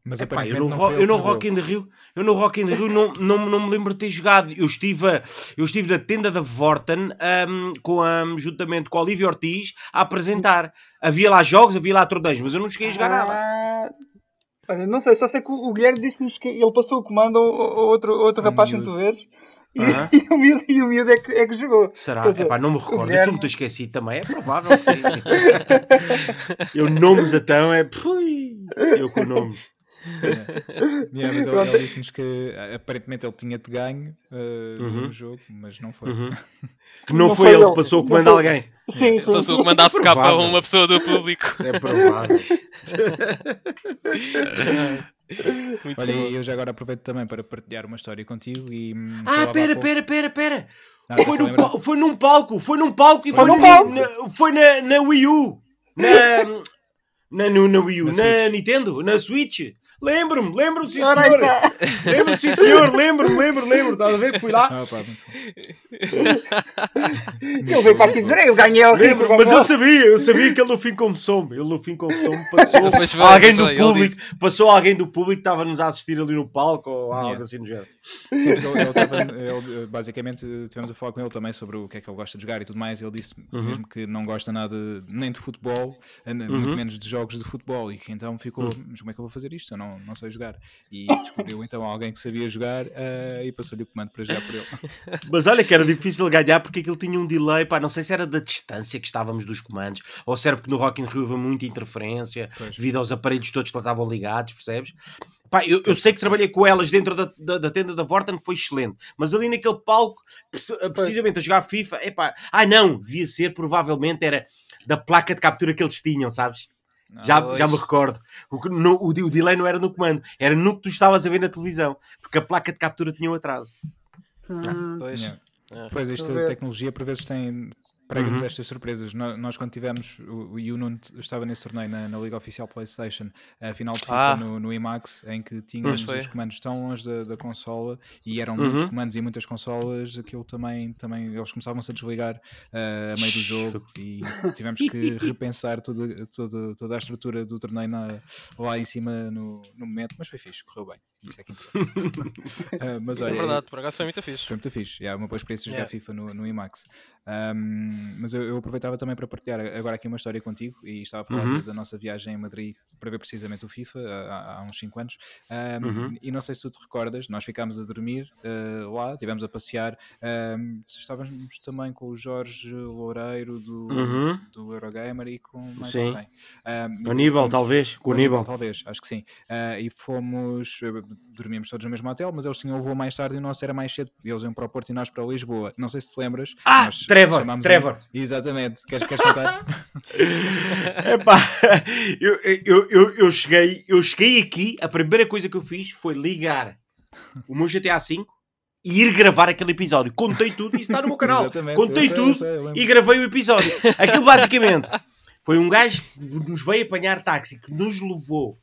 [0.04, 2.60] Mas Epá, eu aparentemente no, não eu no que Rock in Rio, eu no Rock
[2.60, 4.52] in Rio não, não, não me lembro de ter jogado.
[4.52, 5.22] Eu estive, a-
[5.56, 10.00] eu estive na tenda da Vorten ahm, com a, juntamente com a Olivia Ortiz a
[10.00, 10.72] apresentar.
[11.00, 13.32] Havia lá jogos, havia lá torneios, mas eu não cheguei a jogar nada.
[13.32, 13.88] Ah,
[14.70, 17.78] olha, não sei, só sei que o Guilherme disse-nos que ele passou o comando ao
[17.78, 18.88] ao outro, outro Um rapaz miúdo.
[18.88, 18.96] tu
[19.80, 20.12] veres.
[20.12, 21.90] E, e o miúdo, e o miúdo é, que, é que jogou.
[21.94, 22.28] Será?
[22.30, 23.12] Dizer, Epá, não me recordo.
[23.12, 24.18] Eu sou muito esquecido também.
[24.18, 25.02] É provável que sim.
[26.74, 27.84] eu nomes então é.
[27.84, 28.56] Pui,
[28.98, 29.60] eu com nomes.
[31.14, 34.36] Yeah, mas ele, ele disse-nos que ah, aparentemente ele tinha-te ganho ah,
[34.80, 35.02] Uhum.
[35.06, 36.10] no jogo, mas não foi.
[36.10, 36.30] Uhum.
[37.06, 38.64] Que não, Não foi foi ele que passou o comando a alguém.
[38.90, 39.24] Sim, sim.
[39.24, 40.40] Passou o comando a capa a Provável.
[40.40, 41.56] uma pessoa do público.
[41.64, 42.38] É provável.
[45.84, 46.26] Muito Olha, bom.
[46.28, 48.94] e eu já agora aproveito também para partilhar uma história contigo e.
[48.94, 50.68] hum, Ah, pera, pera, pera, pera.
[51.08, 51.68] Ah, Foi, estás-te a no lembrar?
[51.70, 53.90] pal- foi num palco, foi num palco e Foi foi, num na, palco.
[53.94, 55.62] na- foi na, na Wii U.
[55.96, 56.08] Na,
[57.30, 58.48] na, no- na Wii U, Na na.
[58.48, 59.60] Nintendo, na Switch.
[60.02, 61.16] Lembro-me, lembro-me, sim senhor.
[61.16, 61.72] está.
[62.10, 63.92] Lembro-me, sim senhor, lembro-me, lembro, lembro.
[63.92, 64.66] Estás a ver que fui lá?
[64.66, 65.18] Ah, pá, muito.
[67.40, 69.36] Ele veio para aqui dizer, eu ganhei ao Lembro, Rico.
[69.38, 71.54] mas eu sabia, eu sabia que ele no fim confessou-me.
[71.56, 75.80] Ele no fim confessou-me, passou foi, alguém do público, passou alguém do público que estava-nos
[75.80, 77.44] a assistir ali no palco ou algo Yeah.
[77.44, 77.86] assim do género.
[78.02, 81.98] Sim, ele, ele tava- ele, basicamente tivemos a falar com ele também sobre o que
[81.98, 83.00] é que ele gosta de jogar e tudo mais.
[83.00, 83.62] Ele disse Uhum.
[83.62, 84.74] mesmo que não gosta nada
[85.08, 86.76] nem de futebol, eh, muito Uhum.
[86.76, 87.92] menos de jogos de futebol.
[87.92, 89.72] E que então ficou, mas como é que eu vou fazer isto?
[89.72, 90.56] Eu não, não sei jogar.
[90.90, 94.54] E descobriu então alguém que sabia jogar eh, e passou-lhe o comando para jogar por
[94.54, 94.66] ele.
[95.30, 98.12] Mas olha que era difícil ganhar porque aquilo tinha um delay, pá, não sei se
[98.12, 101.24] era da distância que estávamos dos comandos, ou se era porque no Rock in Rio
[101.24, 102.76] havia muita interferência, Pois.
[102.76, 104.92] devido aos aparelhos todos que lá estavam ligados, percebes?
[105.50, 108.38] Pá, eu, eu sei que trabalhei com elas dentro da, da, da tenda da Vorten,
[108.38, 112.98] que foi excelente, mas ali naquele palco, preci- precisamente a jogar FIFA, epá, ah não,
[112.98, 114.46] devia ser, provavelmente era
[114.86, 116.68] da placa de captura que eles tinham, sabes?
[117.24, 118.18] Já, já me recordo.
[118.50, 121.30] O, no- o, o delay não era no comando, era no que tu estavas a
[121.30, 123.78] ver na televisão, porque a placa de captura tinha um atraso.
[124.48, 125.20] Hum, Pois.
[125.20, 125.40] Yeah.
[125.72, 125.88] Ah.
[125.90, 126.46] Pois, Estou esta a ver.
[126.46, 127.70] tecnologia por vezes tem
[128.12, 128.46] prega-nos Uhum.
[128.46, 129.14] estas surpresas.
[129.14, 133.30] No- Nós, quando tivemos, o, o Yunon estava nesse torneio na, na Liga Oficial PlayStation,
[133.60, 134.36] a final de FIFA Ah.
[134.36, 138.56] no, no IMAX, em que tínhamos os comandos tão longe da, da consola e eram
[138.56, 138.88] muitos Uhum.
[138.90, 142.40] comandos e muitas consolas, aquilo também, também eles começavam-se a desligar
[142.72, 144.20] ah, a meio do jogo e
[144.56, 148.20] tivemos que repensar tudo, tudo- toda a estrutura do torneio na-
[148.58, 150.98] lá em cima no, no momento, mas foi fixe, correu bem.
[151.22, 151.52] Isso é que.
[152.80, 154.46] Ah, mas É olha, verdade, por acaso foi muito fixe.
[154.46, 155.90] foi muito fixe, é uma boa experiência jogar Yeah.
[155.90, 156.84] FIFA no, no IMAX.
[157.26, 161.22] Ahm, mas eu, eu aproveitava também para partilhar agora aqui uma história contigo e estava
[161.22, 161.62] a falar Uhum.
[161.62, 165.16] da- nossa viagem em Madrid para ver precisamente o FIFA há, há- uns 5 anos.
[165.50, 166.16] Ahm, Uhum.
[166.20, 169.48] E não sei se tu te recordas, nós ficámos a dormir ah, lá, estivemos a
[169.48, 169.96] passear.
[170.20, 174.38] ahm, estávamos também com o Jorge Loureiro do, Uhum.
[174.52, 176.08] do Eurogamer e com mais Sim.
[176.08, 176.28] alguém.
[176.66, 178.44] E O fomos- talvez, com o Aníbal.
[178.44, 179.24] talvez, acho que sim.
[179.48, 180.88] Ah, e fomos, eh,
[181.34, 183.64] dormíamos todos no mesmo hotel, mas eles tinham o voo mais tarde e o nosso
[183.64, 184.10] era mais cedo.
[184.24, 185.72] Eles iam para o Porto e nós para Lisboa.
[185.76, 186.54] Não sei se te lembras.
[186.64, 187.92] Ah, nós Trevor, chamámos Trevor.
[188.14, 188.82] um- Exatamente.
[188.86, 189.86] Queres, queres contar?
[191.14, 191.38] Epá,
[192.20, 196.14] eu, eu, eu, eu, cheguei, eu cheguei aqui, a primeira coisa que eu fiz foi
[196.14, 196.76] ligar
[197.48, 198.24] o meu GTA V
[198.84, 200.12] e ir gravar aquele episódio.
[200.14, 201.42] Contei tudo e isso está no meu canal.
[201.44, 203.72] Exatamente, Contei sei, tudo sei, e gravei o episódio.
[203.98, 204.88] Aquilo basicamente
[205.44, 208.58] foi um gajo que nos veio apanhar táxi, que nos levou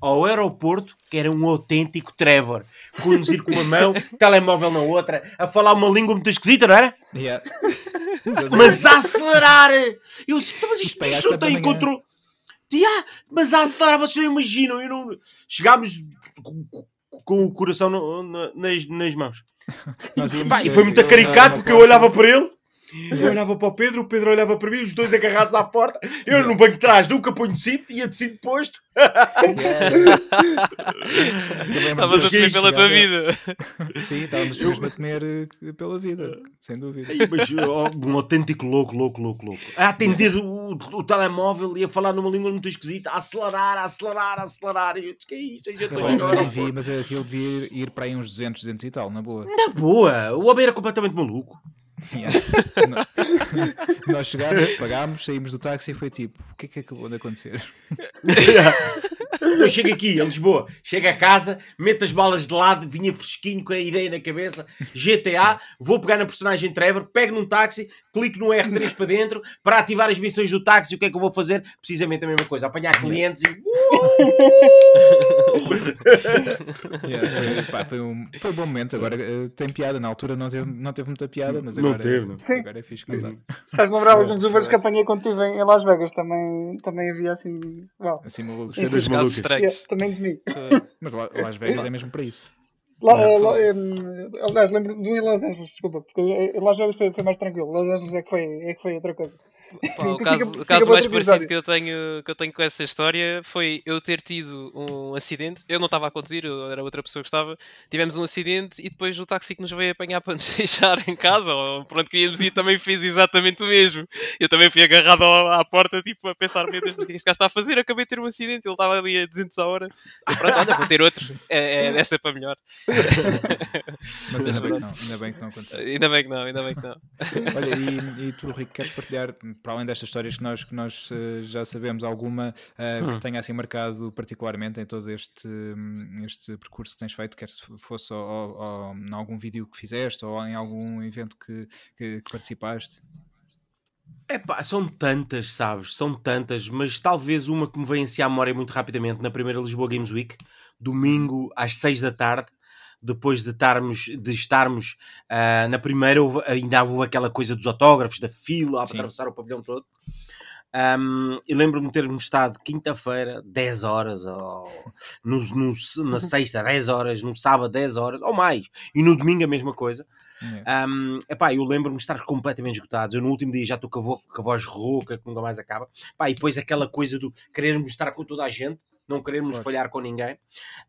[0.00, 2.64] ao aeroporto, que era um autêntico Trevor.
[3.02, 6.94] Conduzir com uma mão, telemóvel na outra, a falar uma língua muito esquisita, não era?
[7.14, 7.42] Yeah.
[8.56, 9.70] Mas a acelerar.
[10.26, 12.02] Eu disse, "Então, mas isto, isto não tem amanhã." controle.
[13.30, 14.80] Mas a acelerar, vocês não imaginam.
[14.82, 15.08] Eu não...
[15.48, 16.00] Chegámos
[16.42, 19.42] com, o coração no- na- nas, nas mãos.
[20.16, 22.50] Íamos, Pá, e foi muito caricato porque eu olhava para ele.
[23.10, 25.98] Eu olhava para o Pedro, o Pedro olhava para mim, os dois agarrados à porta.
[26.24, 28.80] Eu no banco de trás nunca ponho de cinto, ia de cinto posto.
[31.90, 33.38] Estavas a sofrer pela tua vida.
[34.00, 37.12] Sim, estávamos mesmo a temer eh, pela vida, sem dúvida.
[37.30, 39.60] Mas, ó, um autêntico louco, louco, louco, louco.
[39.76, 43.82] A atender o, o telemóvel e a falar numa língua muito esquisita, a acelerar, a
[43.82, 44.96] acelerar, a acelerar.
[44.96, 45.70] E eu disse, que é isto?
[45.70, 48.04] Eu já estou a Eu chegar ao nem aeroporto." vi, mas aquilo devia ir para
[48.04, 49.44] aí uns 200, 200 e tal, na boa.
[49.44, 51.58] Na boa, o homem era completamente maluco.
[52.14, 53.06] Yeah.
[54.06, 57.16] Nós chegámos, pagámos, saímos do táxi e foi tipo: o que é que acabou de
[57.16, 57.62] acontecer?
[59.40, 63.64] Eu chego aqui a Lisboa, chego a casa, meto as balas de lado, vinha fresquinho
[63.64, 68.38] com a ideia na cabeça, GTA, vou pegar na personagem Trevor, pego num táxi, clico
[68.38, 71.20] no R3 para dentro, para ativar as missões do táxi, o que é que eu
[71.20, 71.62] vou fazer?
[71.80, 73.62] Precisamente a mesma coisa, apanhar clientes e...
[77.06, 78.96] Yeah, foi, pá, foi um, foi um bom momento.
[78.96, 80.00] Agora eh, tem piada.
[80.00, 82.38] Na altura não teve, não teve muita piada, mas Não agora, teve, não.
[82.38, 82.60] Sim.
[82.60, 83.32] agora é fixe contar.
[83.74, 84.42] Faz lembrar alguns.
[84.44, 86.10] Ubers que apanhei quando estive em Las Vegas.
[86.12, 87.60] Também, também havia assim.
[88.00, 88.22] Uau.
[88.24, 88.72] Assim maluco.
[88.72, 89.38] Cenas malucas.
[89.38, 90.38] Yeah, também de mim.
[91.00, 92.52] Mas lá- Las Vegas é mesmo para isso.
[93.02, 96.78] Lá, Não, eh, lá, aliás, lembro de um em Los Angeles, desculpa, porque em Las
[96.78, 97.70] Vegas foi, foi mais tranquilo.
[97.70, 99.34] Los Angeles é que foi, é que foi outra coisa.
[99.96, 102.62] Pá, o caso, fica o caso mais parecido que eu, tenho, que eu tenho com
[102.62, 105.64] essa história foi eu ter tido um acidente.
[105.68, 107.56] Eu não estava a conduzir, eu era outra pessoa que estava.
[107.90, 111.16] Tivemos um acidente e depois o táxi que nos veio apanhar para nos deixar em
[111.16, 114.06] casa, ou para onde queríamos ir, também fez exatamente o mesmo.
[114.38, 117.12] Eu também fui agarrado ao- à porta, tipo, a pensar: meu Deus, mas o que
[117.14, 117.78] este gajo está a fazer?
[117.78, 119.88] Acabei de ter um acidente, ele estava ali a 200 a hora.
[120.30, 121.38] E pronto, olha, vou ter outro.
[121.48, 122.56] É, é desta para melhor.
[124.32, 125.78] Mas ainda bem que não, ainda bem que não aconteceu.
[125.78, 126.96] Ainda bem que não, ainda bem que não.
[127.56, 127.74] Olha,
[128.22, 131.42] e, e tu, Rico, queres partilhar, para além destas histórias que nós, que nós eh,
[131.42, 133.10] já sabemos, alguma eh, Hum.
[133.12, 137.48] que tenha assim marcado particularmente em todo este, hum, este percurso que tens feito, quer
[137.50, 141.66] se fosse ao- ao- em algum vídeo que fizeste ou em algum evento que,
[141.96, 143.00] que- que participaste?
[144.28, 145.94] Epá, são tantas, sabes?
[145.94, 149.60] São tantas, mas talvez uma que me vem assim à memória muito rapidamente na primeira
[149.60, 150.36] Lisboa Games Week,
[150.80, 152.50] domingo às 6 da tarde,
[153.06, 154.96] depois de estarmos, de estarmos
[155.30, 159.62] uh, na primeira, ainda houve aquela coisa dos autógrafos, da fila, a atravessar o pavilhão
[159.62, 159.84] todo.
[160.74, 164.70] Um, e lembro-me de termos estado quinta-feira, 10 horas, ou
[165.24, 165.72] no, no,
[166.04, 169.72] na sexta, 10 horas, no sábado, 10 horas, ou mais, e no domingo a mesma
[169.72, 170.06] coisa.
[170.86, 173.14] Um, epá, eu lembro-me de estar completamente esgotados.
[173.14, 175.40] Eu no último dia já estou com a, voz, com a voz rouca, que nunca
[175.40, 175.88] mais acaba.
[176.12, 179.64] Epá, e depois aquela coisa do querermos estar com toda a gente não queremos claro.
[179.64, 180.34] falhar com ninguém.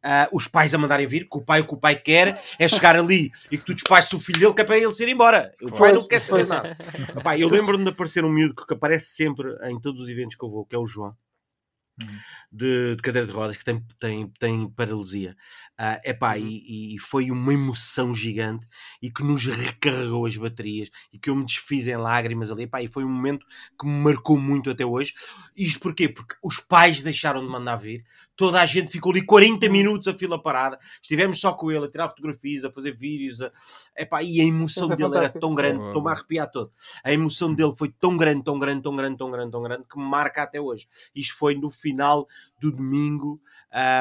[0.03, 2.67] Uh, os pais a mandarem vir, que o pai o que o pai quer é
[2.67, 5.53] chegar ali e que tu despachas o filho dele que é para ele ser embora.
[5.61, 6.77] O pai não quer saber nada.
[7.17, 10.43] Epá, eu lembro-me de aparecer um miúdo que aparece sempre em todos os eventos que
[10.43, 11.15] eu vou, que é o João.
[12.01, 12.19] Uhum.
[12.51, 15.35] De, de, cadeira de rodas que tem, tem, tem paralisia.
[15.79, 16.45] Uh, epá, uhum.
[16.45, 18.67] e, e foi uma emoção gigante
[19.01, 22.63] e que nos recarregou as baterias e que eu me desfiz em lágrimas ali.
[22.63, 23.45] Epá, e foi um momento
[23.79, 25.13] que me marcou muito até hoje.
[25.55, 26.07] Isto porquê?
[26.07, 28.05] Porque os pais deixaram de mandar vir,
[28.37, 30.79] toda a gente ficou ali 40 minutos a fila parada.
[31.01, 33.41] Estivemos só com ele a tirar fotografias, a fazer vídeos.
[33.41, 33.51] A...
[33.97, 36.71] Epá, e a emoção é dele era tão grande, estou-me a arrepiar todo.
[37.03, 39.97] A emoção dele foi tão grande, tão grande, tão grande, tão grande, tão grande, que
[39.97, 40.87] me marca até hoje.
[41.13, 42.27] Isto foi no final
[42.61, 43.41] do domingo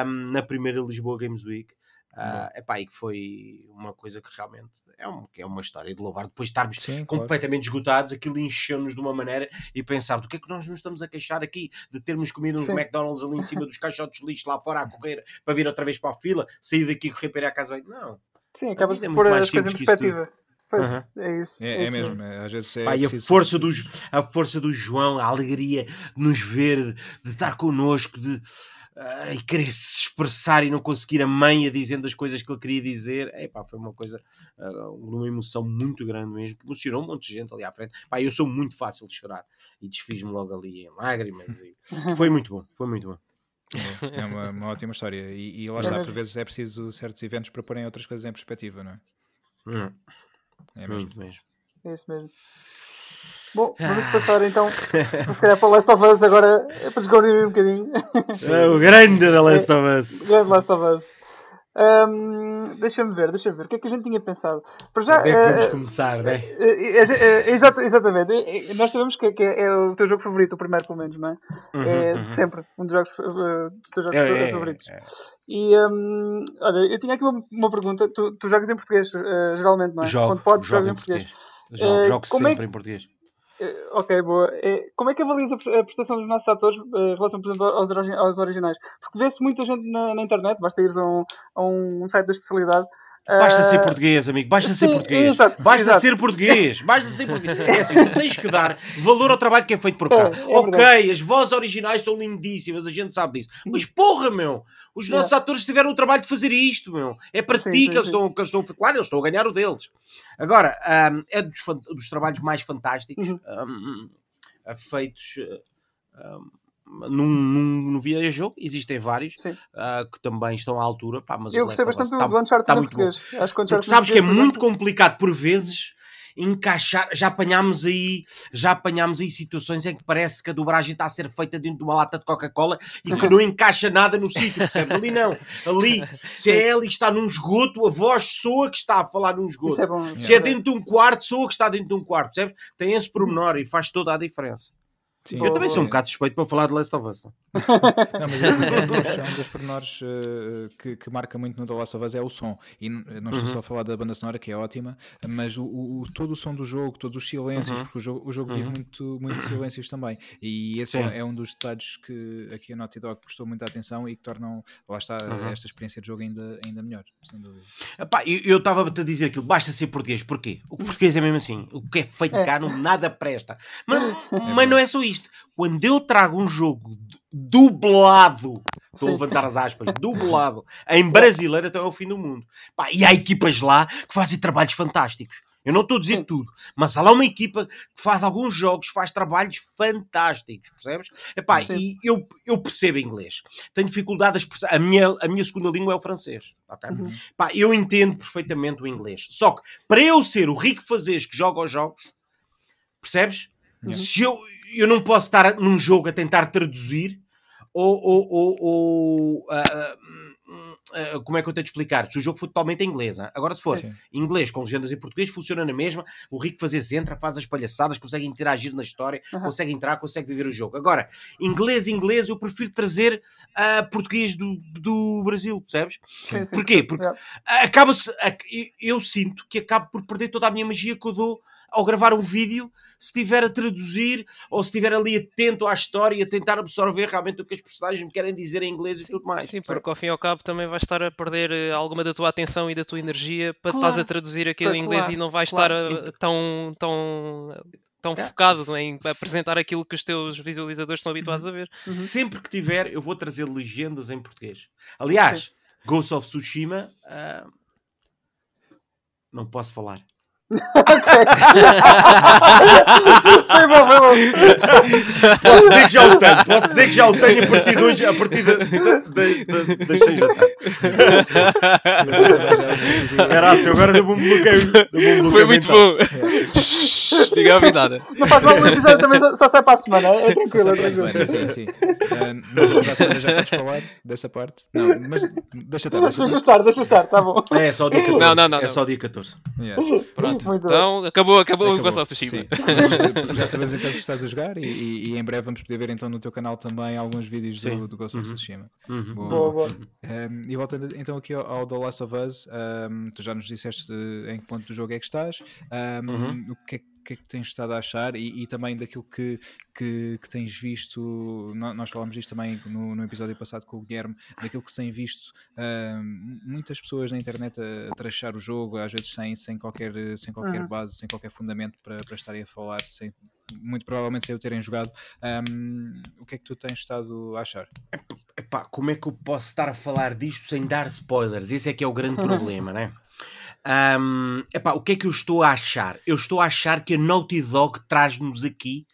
[0.05, 1.73] um, na primeira Lisboa Games Week.
[2.17, 6.01] Uh, epá, e que foi uma coisa que realmente é, um, é uma história de
[6.01, 6.25] louvar.
[6.25, 7.77] Depois de estarmos Sim, completamente claro.
[7.77, 11.03] esgotados, aquilo encheu-nos de uma maneira e pensar do que é que nós nos estamos
[11.03, 12.71] a queixar aqui de termos comido uns Sim.
[12.71, 15.85] McDonald's ali em cima dos caixotes de lixo lá fora a correr para vir outra
[15.85, 17.79] vez para a fila, sair daqui e correr para ir à casa.
[17.85, 18.19] Não.
[18.55, 20.29] Sim, acabas de é pôr as coisas em perspectiva.
[20.69, 21.03] Pois, uhum.
[21.17, 21.63] é isso.
[21.63, 23.69] É, é, é mesmo, é, às vezes é Pá, a, força do,
[24.11, 28.41] a força do João, a alegria de nos ver, de estar connosco, de
[28.97, 32.59] uh, e querer se expressar e não conseguir a manha dizendo as coisas que ele
[32.59, 33.33] queria dizer.
[33.35, 34.21] Epá, foi uma coisa,
[34.57, 37.93] uh, uma emoção muito grande mesmo, que emocionou um monte de gente ali à frente.
[38.09, 39.45] Pá, eu sou muito fácil de chorar
[39.81, 41.59] e desfiz-me logo ali em lágrimas.
[41.59, 41.75] E...
[42.17, 43.17] foi muito bom, foi muito bom.
[44.13, 45.31] É uma, uma ótima história.
[45.33, 48.31] E, e lá está, por vezes é preciso certos eventos para porem outras coisas em
[48.31, 48.99] perspectiva, não é?
[49.67, 49.93] Hum.
[50.75, 51.11] É mesmo.
[51.15, 51.41] mesmo.
[51.83, 52.29] É isso mesmo.
[53.55, 57.45] Bom, vamos passar então, se calhar para o Last of Us agora, é para descobrir
[57.45, 57.91] um bocadinho.
[58.47, 60.21] É o grande da Last of Us.
[60.21, 61.17] O grande Last of Us.
[61.77, 63.65] Um, deixa-me ver, deixa-me ver.
[63.65, 64.63] O que é que a gente tinha pensado?
[64.91, 66.37] Para já, é que vamos uh, começar, não é?
[66.37, 68.73] Uh, uh, exatamente.
[68.73, 71.37] Nós sabemos que, que, é o teu jogo favorito, o primeiro, pelo menos, não é?
[71.75, 72.25] Uhum, é uhum.
[72.25, 74.87] sempre um dos, jogos, dos teus jogos é, favoritos.
[74.87, 75.03] É, é.
[75.47, 78.09] E um, olha, eu tinha aqui uma, uma pergunta.
[78.09, 79.11] Tu, tu, jogas em português,
[79.55, 80.07] geralmente, não é?
[80.07, 81.25] Jogo, Quando podes, jogo em português.
[81.25, 81.47] português.
[81.71, 83.07] Jogo, jogo é sempre em português.
[83.93, 84.51] Ok, boa.
[84.95, 88.37] Como é que avalias a prestação dos nossos atores em relação, por exemplo, aos, aos
[88.37, 88.77] originais?
[89.01, 91.23] Porque vê-se muita gente na, na, internet, basta ir a um,
[91.55, 92.87] a um site da especialidade
[93.27, 94.47] Basta ser ah, português, amigo.
[94.47, 95.33] Basta ser português.
[95.33, 95.99] Exato, basta exato.
[95.99, 96.81] ser português.
[96.81, 97.59] Basta ser português.
[97.59, 100.31] É assim, tu tens que dar valor ao trabalho que é feito por cá.
[100.33, 101.11] É, é ok, verdade.
[101.11, 103.49] as vozes originais são lindíssimas, a gente sabe disso.
[103.65, 104.63] Mas porra, meu,
[104.95, 107.17] os nossos atores tiveram o trabalho de fazer isto, meu.
[107.33, 108.63] É para sim, ti sim, que, eles estão, que eles estão.
[108.63, 109.89] Claro, eles estão a ganhar o deles.
[110.39, 110.79] Agora,
[111.11, 111.59] um, é dos,
[111.93, 113.39] dos, trabalhos mais fantásticos uhum.
[113.45, 115.35] um, feitos.
[116.15, 116.49] Um,
[117.09, 121.21] num, num, num videojogo, existem vários uh, que também estão à altura.
[121.21, 123.21] Pá, mas eu gostei bastante do, tá, do Uncharted tá muito português.
[123.41, 125.97] Acho que Porque sabes que é muito complicado por vezes
[126.37, 128.23] encaixar, já apanhámos aí,
[128.53, 131.79] já apanhámos aí situações em que parece que a dobragem está a ser feita dentro
[131.79, 134.95] de uma lata de Coca-Cola e que não encaixa nada no sítio, percebes?
[134.95, 139.07] Ali não, ali, se é e está num esgoto, a voz soa que está a
[139.07, 139.81] falar num esgoto.
[139.81, 142.03] É bom, se é, é dentro de um quarto, soa que está dentro de um
[142.03, 142.55] quarto, percebes?
[142.77, 144.71] Tem esse pormenor e faz toda a diferença.
[145.27, 147.23] Sim, eu também sou um bocado suspeito para falar de Last of Us.
[147.23, 147.33] Não,
[148.29, 151.65] mas é, é, um, dos, é um dos pormenores uh, que, que, marca muito no
[151.65, 152.57] The Last of Us é o som.
[152.79, 153.47] E não estou uhum.
[153.47, 156.55] só a falar da banda sonora, que é ótima, mas o, o, todo o som
[156.55, 157.85] do jogo, todos os silêncios, uhum.
[157.85, 158.57] porque o jogo, o jogo uhum.
[158.57, 160.17] vive muito, muito silêncios também.
[160.41, 164.07] E esse é, é, um dos detalhes que aqui a Naughty Dog prestou muita atenção
[164.07, 165.49] e que tornam, lá está, uhum.
[165.49, 167.65] esta experiência de jogo ainda, ainda melhor, sem dúvida.
[167.99, 170.23] Epá, eu estava a dizer aquilo, basta ser português.
[170.23, 170.61] Porquê?
[170.69, 171.67] O português é mesmo assim.
[171.71, 173.57] O que é feito cá não nada presta.
[173.87, 174.03] Mas,
[174.55, 176.95] mas não é só isto quando eu trago um jogo
[177.33, 178.61] dublado,
[178.93, 182.45] estou a levantar as aspas, dublado, em brasileiro até ao fim do mundo.
[182.75, 185.41] Pá, e há equipas lá que fazem trabalhos fantásticos.
[185.65, 188.87] Eu não estou a dizer tudo, mas há lá uma equipa que faz alguns jogos,
[188.87, 191.09] faz trabalhos fantásticos, percebes?
[191.35, 193.41] Epá, e eu, eu percebo inglês.
[193.73, 194.73] Tenho dificuldade a expressar.
[194.73, 196.53] A minha, a minha segunda língua é o francês.
[196.69, 196.91] Okay?
[196.91, 197.07] Uhum.
[197.31, 199.25] Epá, eu entendo perfeitamente o inglês.
[199.29, 202.01] Só que para eu ser o rico fazes que joga os jogos,
[203.01, 203.49] percebes?
[203.91, 204.37] Se eu,
[204.75, 207.19] eu não posso estar num jogo a tentar traduzir
[207.73, 212.09] ou, ou, ou, ou uh, uh, como é que eu tenho de explicar?
[212.11, 213.27] Se o jogo for totalmente em inglês, hein?
[213.35, 213.91] agora se for Sim.
[214.11, 216.03] inglês com legendas em português, funciona na mesma.
[216.31, 219.43] O Rico Fazes entra, faz as palhaçadas, consegue interagir na história, Aham.
[219.43, 220.75] consegue entrar, consegue viver o jogo.
[220.75, 221.07] Agora,
[221.39, 223.21] inglês, inglês, eu prefiro trazer
[223.53, 225.99] a português do, do Brasil, percebes?
[226.07, 226.45] Sim.
[226.51, 226.81] Porquê?
[226.81, 227.05] Porque
[227.45, 228.09] acaba-se.
[228.21, 228.45] ac-
[228.81, 231.83] eu- Eu sinto que acabo por perder toda a minha magia que eu dou ao
[231.85, 236.23] gravar um vídeo se estiver a traduzir ou se estiver ali atento à história e
[236.23, 239.23] a tentar absorver realmente o que as personagens me querem dizer em inglês e tudo
[239.25, 239.47] mais.
[239.49, 242.13] Sim, porque ao fim e ao cabo também vais estar a perder eh, alguma da
[242.13, 243.87] tua atenção e da tua energia para Claro.
[243.87, 245.73] estás a traduzir aquilo em inglês Claro, e não vais claro.
[245.75, 247.63] estar a- tão, tão,
[248.01, 251.69] tão É, focado em se- apresentar aquilo que os teus visualizadores estão habituados a ver.
[251.85, 251.93] Uhum.
[251.93, 254.67] Sempre que tiver, eu vou trazer legendas em português.
[254.97, 255.51] Aliás,
[255.85, 256.89] Ghost of Tsushima.
[257.05, 257.45] ah,
[259.31, 260.01] não posso falar.
[263.47, 264.13] Foi bom, foi bom.
[265.41, 266.45] Posso dizer que já o tenho.
[266.45, 268.65] Posso dizer que já o tenho a partir de hoje, a partir da- da- da-
[268.65, 270.55] da- das 6 da tarde.
[273.29, 274.71] Caraca, agora deu-me um bloqueio.
[275.25, 275.97] um Foi muito bom!
[277.35, 278.01] Diga a nada.
[278.17, 280.07] Não faz mal, o episódio também só, só sai para a semana.
[280.09, 281.25] É tranquilo, é tranquilo.
[281.25, 281.65] sim, sim.
[282.11, 284.63] Ah, não sei se para a semana já podes falar dessa parte.
[284.73, 285.21] Não, mas
[285.53, 286.63] deixa estar, deixa Deixa estar.
[286.63, 287.43] deixa estar, tá bom.
[287.53, 288.19] É só dia 14.
[288.19, 289.35] Não, não, não, é só dia 14.
[289.59, 289.81] Yeah.
[290.15, 290.77] Pronto, Muito bem.
[290.77, 291.83] então acabou, acabou, o Acabou.
[291.91, 292.45] Ghost of Tsushima.
[293.33, 295.89] Já sabemos então que estás a jogar e, e- e em breve vamos poder ver
[295.89, 298.35] então no teu canal também alguns vídeos do, do Ghost of Uhum.
[298.35, 298.71] Tsushima.
[298.89, 299.13] Uhum.
[299.15, 299.29] Boa.
[299.29, 299.67] Boa, boa.
[300.03, 302.47] Um, e voltando então aqui ao, ao The Last of Us,
[302.91, 305.39] um, tu já nos disseste eh, em que ponto do jogo é que estás,
[305.71, 306.45] um, Uhum.
[306.51, 309.39] o que é, que é que tens estado a achar e, e também daquilo que,
[309.75, 313.81] que, que tens visto, nó- nós falámos disto também no, no episódio passado com o
[313.81, 318.39] Guilherme, daquilo que se tem visto um, muitas pessoas na internet a, a trachar o
[318.39, 320.67] jogo, às vezes sem, sem qualquer, sem qualquer Uhum.
[320.67, 323.13] base, sem qualquer fundamento para, para estarem a falar, sem,
[323.61, 324.91] muito provavelmente sem o terem jogado.
[325.49, 327.67] Um, o que é que tu tens estado a achar?
[328.37, 331.51] Epá, como é que eu posso estar a falar disto sem dar spoilers?
[331.51, 332.93] Esse é que é o grande problema, né?
[333.69, 335.99] Ahm, epá, o que é que eu estou a achar?
[336.07, 338.87] Eu estou a achar que a Naughty Dog traz-nos aqui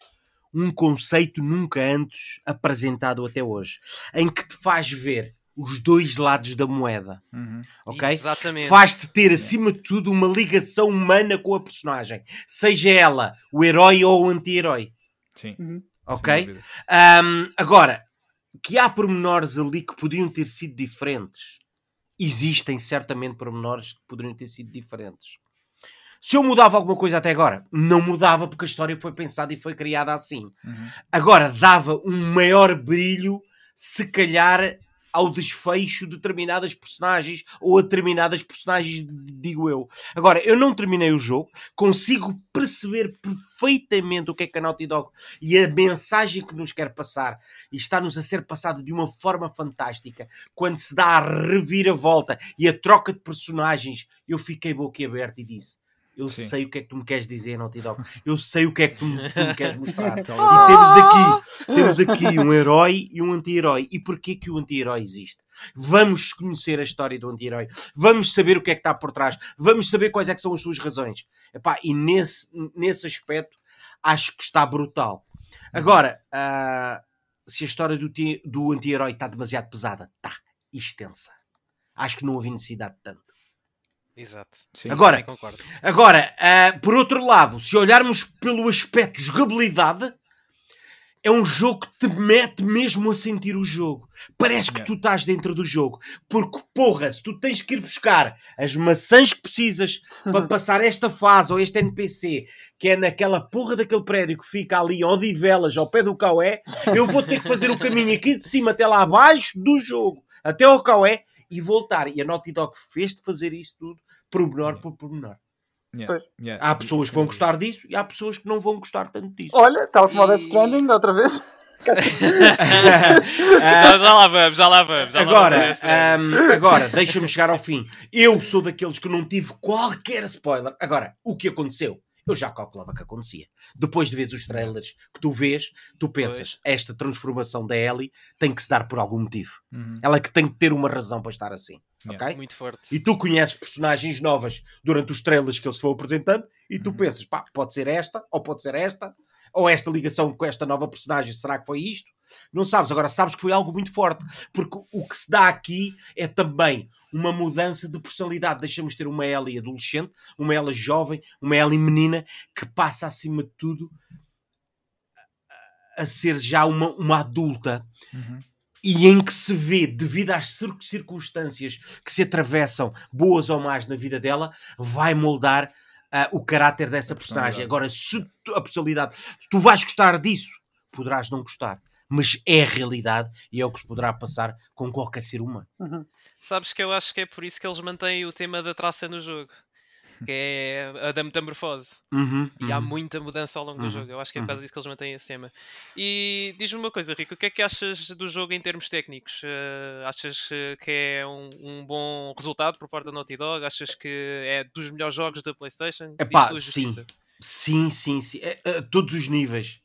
[0.52, 3.78] um conceito nunca antes apresentado até hoje,
[4.12, 7.62] em que te faz ver os dois lados da moeda, Uhum.
[7.86, 8.08] ok?
[8.14, 8.68] Exatamente.
[8.68, 14.04] Faz-te ter, acima de tudo, uma ligação humana com a personagem, seja ela o herói
[14.04, 14.90] ou o anti-herói,
[15.36, 15.54] Sim.
[15.56, 15.82] Uhum.
[16.04, 16.56] ok?
[16.90, 18.02] Ahm, agora,
[18.60, 21.62] que há pormenores ali que podiam ter sido diferentes.
[22.18, 25.38] Existem certamente pormenores que poderiam ter sido diferentes.
[26.20, 29.60] Se eu mudava alguma coisa até agora, não mudava porque a história foi pensada e
[29.60, 30.44] foi criada assim.
[30.64, 30.88] Uhum.
[31.12, 33.42] Agora, dava um maior brilho,
[33.74, 34.78] se calhar,
[35.14, 39.88] ao desfecho de determinadas personagens ou a determinadas personagens, digo eu.
[40.12, 44.88] Agora, eu não terminei o jogo, consigo perceber perfeitamente o que é que a Naughty
[44.88, 47.38] Dog e a mensagem que nos quer passar
[47.70, 50.28] e está-nos a ser passado de uma forma fantástica.
[50.52, 55.83] Quando se dá a reviravolta e a troca de personagens, eu fiquei boquiaberto e disse.
[56.16, 56.42] Eu Sim.
[56.46, 58.02] sei o que é que tu me queres dizer, Naughty Dog.
[58.24, 60.14] Eu sei o que é que tu me, tu me queres mostrar.
[60.18, 63.88] Então, E temos aqui, temos aqui um herói e um anti-herói.
[63.90, 65.42] E porquê que o anti-herói existe?
[65.74, 67.68] Vamos conhecer a história do anti-herói.
[67.94, 69.36] Vamos saber o que é que está por trás.
[69.58, 71.26] Vamos saber quais é que são as suas razões.
[71.52, 73.56] Epá, e nesse, nesse aspecto,
[74.02, 75.26] acho que está brutal.
[75.72, 77.02] Agora, ah,
[77.46, 78.10] se a história do,
[78.44, 80.36] do anti-herói está demasiado pesada, está
[80.72, 81.32] extensa.
[81.94, 83.33] Acho que não havia necessidade de tanto.
[84.16, 84.58] Exato.
[84.72, 84.88] sim.
[84.90, 85.24] Agora.
[85.82, 90.12] Agora, ah, por outro lado, se olharmos pelo aspecto jogabilidade,
[91.26, 94.06] é um jogo que te mete mesmo a sentir o jogo.
[94.36, 94.86] Parece que Yeah.
[94.86, 95.98] tu estás dentro do jogo.
[96.28, 101.08] Porque, porra, se tu tens que ir buscar as maçãs que precisas para passar esta
[101.08, 102.46] fase ou este NPC,
[102.78, 106.60] que é naquela porra daquele prédio que fica ali em Odivelas, ao pé do Caué,
[106.94, 110.22] eu vou ter que fazer o caminho aqui de cima até lá abaixo do jogo,
[110.44, 112.08] até ao Caué, e voltar.
[112.14, 113.98] E a Naughty Dog fez de fazer isso tudo,
[114.38, 115.36] pormenor por pormenor.
[115.94, 116.24] Yeah, Pois.
[116.40, 116.64] yeah.
[116.64, 117.46] Há pessoas que vão dúvida.
[117.46, 119.50] gostar disso e há pessoas que não vão gostar tanto disso.
[119.54, 121.40] Olha, tal como o Death E- Stranding, outra vez.
[121.86, 121.94] Já,
[123.98, 125.12] já lá vamos, já lá vamos.
[125.12, 126.14] Já lá agora, vamos nessa.
[126.14, 127.86] ahm, agora deixa-me chegar ao fim.
[128.12, 130.74] Eu sou daqueles que não tive qualquer spoiler.
[130.80, 132.00] Agora, o que aconteceu?
[132.26, 133.44] Eu já calculava que acontecia.
[133.76, 135.66] Depois de ver os trailers que tu vês,
[135.98, 139.52] tu pensas, esta transformação da Ellie tem que se dar por algum motivo.
[139.70, 139.98] Uhum.
[140.02, 141.78] Ela que tem que ter uma razão para estar assim.
[142.06, 142.24] Yeah.
[142.26, 142.36] Ok?
[142.36, 142.94] Muito forte.
[142.94, 146.96] E tu conheces personagens novas durante os trailers que eles vão apresentando e tu Uhum.
[146.96, 149.14] pensas, pá, pode ser esta, ou pode ser esta,
[149.52, 152.10] ou esta ligação com esta nova personagem, será que foi isto?
[152.52, 155.94] Não sabes, agora sabes que foi algo muito forte, porque o que se dá aqui
[156.16, 158.60] é também uma mudança de personalidade.
[158.60, 163.44] Deixamos de ter uma Ellie adolescente, uma Ellie jovem, uma Ellie menina, que passa acima
[163.44, 163.88] de tudo
[165.98, 167.86] a- a ser já uma, uma adulta.
[168.12, 168.38] Uhum.
[168.84, 173.86] E em que se vê, devido às cir- circunstâncias que se atravessam, boas ou más
[173.86, 175.72] na vida dela, vai moldar
[176.12, 177.64] ah, o caráter dessa personagem.
[177.64, 180.52] Agora, se tu, a personalidade, se tu vais gostar disso,
[180.92, 181.80] poderás não gostar.
[182.06, 185.66] Mas é a realidade e é o que se poderá passar com qualquer ser humano.
[185.80, 186.04] Uhum.
[186.38, 189.08] Sabes que eu acho que é por isso que eles mantêm o tema da traça
[189.08, 189.50] no jogo.
[190.24, 191.96] Que é a da metamorfose.
[192.12, 192.84] Uhum, E há uhum.
[192.84, 194.12] muita mudança ao longo do Uhum, jogo.
[194.12, 194.48] Eu acho que é por uhum.
[194.48, 195.52] causa disso que eles mantêm esse tema.
[195.96, 199.42] E diz-me uma coisa, Rico, o que é que achas do jogo em termos técnicos?
[199.44, 203.64] Eh, achas eh, que é um, um bom resultado por parte da Naughty Dog?
[203.64, 206.16] Achas que é dos melhores jogos da PlayStation?
[206.16, 206.94] Tu a sim.
[207.40, 208.40] Sim, sim, sim.
[208.64, 209.80] A, a todos os níveis.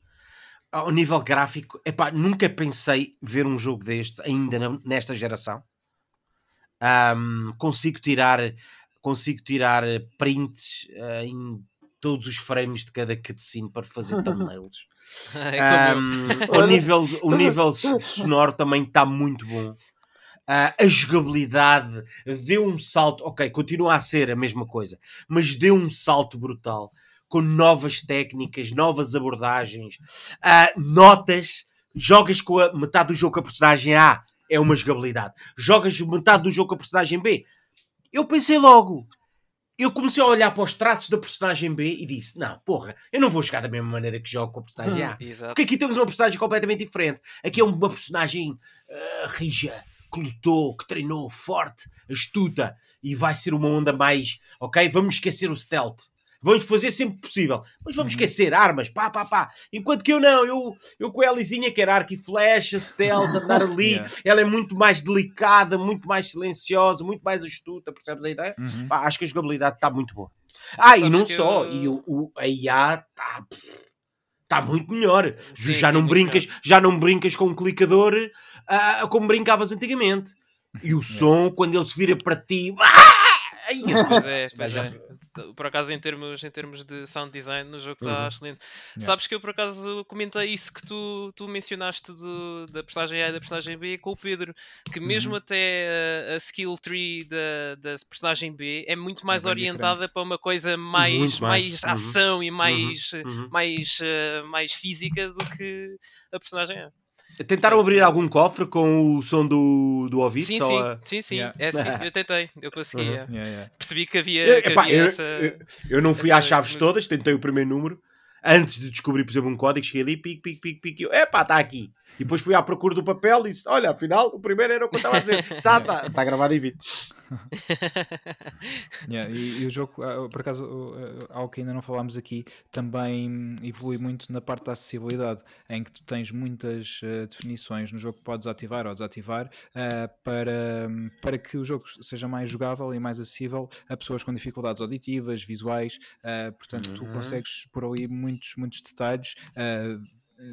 [0.71, 5.63] Ao nível gráfico, epá, nunca pensei ver um jogo destes ainda nesta geração.
[6.79, 8.39] Ahm, consigo tirar
[9.09, 11.59] consigo tirar eh, prints eh, em
[11.99, 14.85] todos os frames de cada cutscene para fazer thumbnails.
[15.35, 15.59] é.
[15.59, 19.75] Ahm, o nível, o nível so- sonoro também está muito bom.
[20.47, 22.03] Ah, a jogabilidade
[22.43, 24.97] deu um salto, ok, continua a ser a mesma coisa,
[25.27, 26.91] mas deu um salto brutal
[27.27, 29.97] com novas técnicas, novas abordagens,
[30.43, 31.67] ah, notas.
[31.95, 35.33] Jogas com a metade do jogo com a personagem A, é uma jogabilidade.
[35.57, 37.43] Jogas metade do jogo com a personagem B.
[38.11, 39.07] Eu pensei logo,
[39.77, 43.21] eu comecei a olhar para os traços da personagem B e disse: Não, porra, eu
[43.21, 45.17] não vou jogar da mesma maneira que jogo com a personagem A.
[45.19, 45.53] Exato.
[45.53, 47.21] Porque aqui temos uma personagem completamente diferente.
[47.43, 48.57] Aqui é uma personagem
[48.91, 54.39] ah, rija, que lutou, que treinou, forte, astuta e vai ser uma onda mais.
[54.59, 56.01] Ok, vamos esquecer o stealth.
[56.41, 58.17] Vamos fazer sempre possível, mas vamos Uhum.
[58.17, 59.49] esquecer armas, pá, pá, pá.
[59.73, 63.61] Enquanto que eu não, eu, eu com a Elisinha quero arco e flecha, stealth, andar
[63.63, 63.91] ali.
[63.95, 64.09] Yeah.
[64.23, 68.55] Ela é muito mais delicada, muito mais silenciosa, muito mais astuta, percebes a ideia?
[68.57, 68.87] Uhum.
[68.87, 70.31] Pá, acho que a jogabilidade está muito boa.
[70.77, 73.45] Ah, e Sabes não que só, eu- e o, o- a IA está
[74.47, 75.35] tá muito melhor.
[75.55, 78.15] Sim, já não brincas, já não brincas com um clicador
[78.67, 80.31] ah, como brincavas antigamente.
[80.81, 83.15] E o som quando ele se vira para ti, ah!
[83.67, 84.91] Ai, Pois é, pois é.
[85.55, 88.27] Por acaso, em termos, em termos de sound design, no jogo está Uhum.
[88.27, 88.59] excelente.
[88.97, 89.05] Yeah.
[89.05, 93.29] Sabes que eu, por acaso, comentei isso que tu, tu mencionaste do- da personagem A
[93.29, 94.53] e da personagem B com o Pedro.
[94.91, 95.37] Que mesmo Uhum.
[95.37, 100.13] até a, a skill tree da, da personagem B é muito mais bem orientada diferente.
[100.13, 101.81] para uma coisa mais, Muito mais.
[101.81, 101.89] mais Uhum.
[101.91, 103.49] ação e mais, Uhum.
[103.51, 105.95] mais, eh, mais física do que
[106.31, 106.91] a personagem A.
[107.47, 110.47] Tentaram abrir algum cofre com o som do, do ouvido?
[110.47, 111.35] Sim, só sim, a- sim, sim.
[111.35, 111.55] Yeah.
[111.57, 113.03] É, sim, eu tentei, eu consegui.
[113.03, 113.13] Uhum.
[113.13, 113.15] é.
[113.29, 113.71] Yeah, yeah.
[113.77, 115.23] Percebi que havia, Eu, que epá, havia eu- essa.
[115.23, 115.59] eu-
[115.89, 118.01] eu não fui essa- às chaves todas, tentei o primeiro número.
[118.43, 121.03] Antes de descobrir, por exemplo, um código, cheguei ali, pique, pique, pique, pique.
[121.03, 121.91] e Eu, epá, está aqui.
[122.19, 124.89] E depois fui à procura do papel e disse: Olha, afinal, o primeiro era o
[124.89, 125.39] que eu estava a dizer.
[125.51, 126.77] Está, está, está gravado em vídeo.
[129.07, 130.93] Yeah, e, e o jogo, ah, por acaso,
[131.29, 135.83] ah, algo que ainda não falámos aqui, também evolui muito na parte da acessibilidade, em
[135.83, 140.87] que tu tens muitas ah, definições no jogo que podes ativar ou desativar ah, para,
[141.21, 145.43] para que o jogo seja mais jogável e mais acessível a pessoas com dificuldades auditivas,
[145.43, 145.97] visuais.
[146.23, 147.09] ah, portanto, tu Uhum.
[147.09, 149.35] consegues pôr ali muitos, muitos detalhes.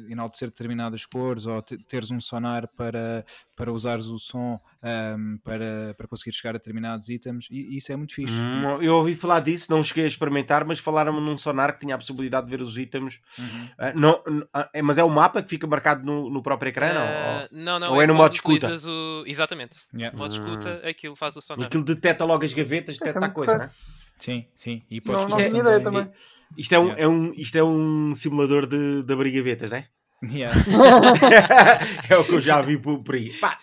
[0.09, 3.25] Enaltecer determinadas cores ou te- teres um sonar para,
[3.55, 7.95] para usares o som ahm, para, para conseguir chegar a determinados itens e isso é
[7.95, 8.33] muito fixe.
[8.33, 11.95] Hum, eu ouvi falar disso, não cheguei a experimentar, mas falaram-me num sonar que tinha
[11.95, 13.19] a possibilidade de ver os itens.
[13.37, 13.69] Uhum.
[13.77, 14.23] Ah, não,
[14.53, 16.93] ah, é- mas é o mapa que fica marcado no, no próprio ecrã?
[16.93, 17.01] não?
[17.01, 18.73] Ah, não, não, ou é no quando modo escuta?
[18.89, 19.23] O...
[19.25, 19.77] Exatamente.
[19.93, 20.15] Yeah.
[20.15, 21.65] No modo escuta, aquilo faz o Ou sonar.
[21.67, 23.69] aquilo detecta logo as gavetas, Isso é detecta a coisa, não é?
[24.19, 24.81] Sim, sim.
[24.89, 26.11] E Não, podes não tinha ideia também.
[26.57, 27.01] Isto é um, Yeah.
[27.03, 29.87] é um, isto é um simulador de, de abrir gavetas, não é?
[30.23, 30.55] Yeah.
[32.09, 33.31] é o que eu já vi por, por aí.
[33.33, 33.59] Pá,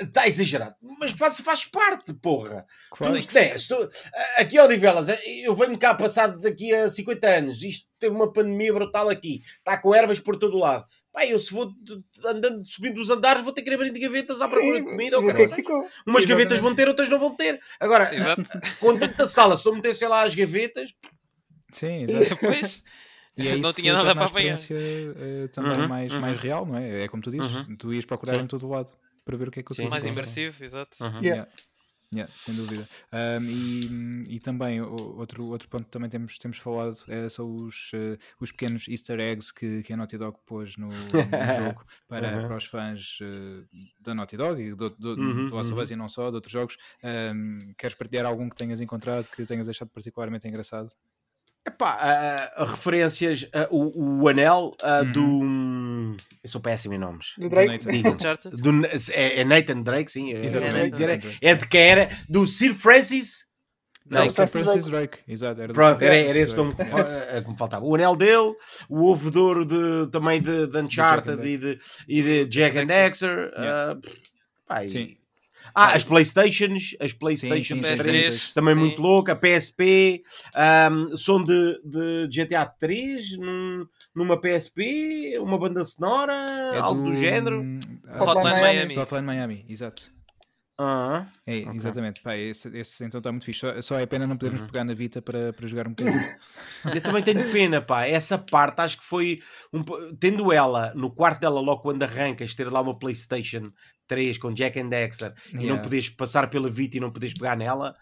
[0.00, 0.74] está exagerado.
[0.98, 2.66] Mas faz, faz parte, porra.
[2.90, 3.14] Claro.
[3.22, 3.88] Tu, né, se tu-
[4.36, 5.06] aqui, Odivelas,
[5.44, 7.62] eu venho cá passado daqui a 50 anos.
[7.62, 9.42] Isto teve uma pandemia brutal aqui.
[9.58, 10.84] Está com ervas por todo o lado.
[11.12, 11.70] Pá, eu se vou
[12.24, 15.16] andando, subindo os andares, vou ter que abrir de gavetas à procura de comida.
[15.16, 15.34] ou que é?
[15.34, 16.26] Umas Exatamente.
[16.26, 17.60] gavetas vão ter, outras não vão ter.
[17.78, 18.42] Agora, Exato.
[18.80, 20.92] com tanta sala, se não meter, sei lá, as gavetas,
[21.76, 22.28] Sim, exato.
[22.34, 22.82] Depois,
[23.36, 24.58] E é não tinha nada para apanhar.
[24.70, 26.20] eh, também Uhum, mais, uhum.
[26.20, 27.02] mais real, não é?
[27.04, 27.76] É como tu dizes, Uhum.
[27.76, 28.44] tu ias procurar Sim.
[28.44, 28.90] em todo lado
[29.24, 30.10] para ver o que é que Sim, mais sim.
[30.10, 30.12] encontrar.
[30.12, 30.96] imersivo, exato.
[31.02, 31.20] Uhum.
[31.22, 31.36] Yeah.
[31.36, 31.50] Yeah.
[32.14, 32.88] Yeah, sem dúvida.
[33.12, 37.90] Um, e, e também outro, outro ponto que também temos, temos falado é, são os,
[37.94, 42.22] eh, os pequenos easter eggs que, que a Naughty Dog pôs no, no jogo para,
[42.22, 42.46] Uhum.
[42.46, 43.64] para os fãs eh,
[44.00, 45.82] da Naughty Dog e do, do, Uhum, do Last of uhum.
[45.82, 46.76] Us e não só, de outros jogos.
[47.02, 50.90] Um, queres partilhar algum que tenhas encontrado que tenhas achado particularmente engraçado?
[51.66, 55.12] Epá, ah, ah, referências, ah, o, o anel ah, Uhum.
[55.12, 56.16] do.
[56.44, 57.32] Eu sou péssimo em nomes.
[57.38, 57.72] Do Drake?
[57.72, 57.90] Nathan.
[57.90, 58.08] Digo.
[58.10, 58.56] Uncharted?
[58.56, 58.70] Do,
[59.10, 60.32] é, é Nathan Drake, sim.
[60.32, 60.90] É, Exatamente.
[60.92, 62.08] dizer, é- Nathan é de quem era?
[62.28, 63.44] Do Sir Francis
[64.08, 64.32] Não, Drake.
[64.34, 65.60] Sir Francis Drake, exato.
[65.60, 67.36] Era do Pronto, era, era esse nome que, Yeah.
[67.36, 67.84] eh, que me faltava.
[67.84, 68.54] O anel dele,
[68.88, 72.44] o ovo de ouro de, também de, de Uncharted Jack and e de, e de
[72.46, 73.52] Jack and Dexter.
[73.56, 73.96] ah,
[74.68, 75.16] pá, e- Sim.
[75.78, 78.80] Ah, as Playstations, as Sim, Playstation sim, 3, PS3, também sim.
[78.80, 80.22] muito louca, a PSP,
[80.54, 86.32] ahm, som de, de GTA 3 num- numa PSP, uma banda sonora,
[86.72, 87.62] É algo do, género.
[88.08, 88.98] ah, Hotline Miami.
[88.98, 90.15] Hotline Miami, exato.
[90.78, 91.74] Ah, É, Ok.
[91.74, 92.20] Exatamente.
[92.20, 93.60] Pá, esse, esse então está muito fixe.
[93.60, 94.66] Só, só é pena não podermos Uhum.
[94.66, 96.36] pegar na Vita para, para jogar um bocadinho.
[96.94, 98.04] eu também tenho pena, pá.
[98.06, 99.40] Essa parte acho que foi.
[99.72, 99.82] Um,
[100.16, 103.72] tendo ela no quarto dela, logo quando arrancas, ter lá uma PlayStation
[104.06, 105.82] 3 com Jack and Dexter e não Yeah.
[105.82, 107.94] poderes passar pela Vita e não poderes pegar nela,